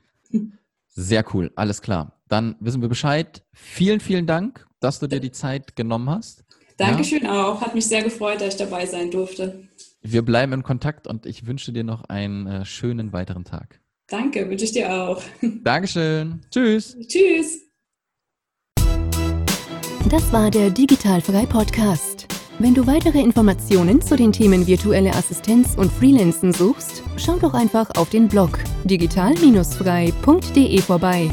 [0.87, 2.19] Sehr cool, alles klar.
[2.27, 3.43] Dann wissen wir Bescheid.
[3.53, 6.43] Vielen, vielen Dank, dass du dir die Zeit genommen hast.
[6.81, 7.45] Dankeschön ja.
[7.45, 7.61] auch.
[7.61, 9.67] Hat mich sehr gefreut, dass ich dabei sein durfte.
[10.01, 13.79] Wir bleiben in Kontakt und ich wünsche dir noch einen äh, schönen weiteren Tag.
[14.07, 15.21] Danke, wünsche ich dir auch.
[15.63, 16.41] Dankeschön.
[16.51, 16.97] Tschüss.
[17.07, 17.59] Tschüss.
[20.09, 22.27] Das war der Digitalfrei Podcast.
[22.59, 27.89] Wenn du weitere Informationen zu den Themen virtuelle Assistenz und Freelancen suchst, schau doch einfach
[27.95, 31.29] auf den Blog digital-frei.de vorbei.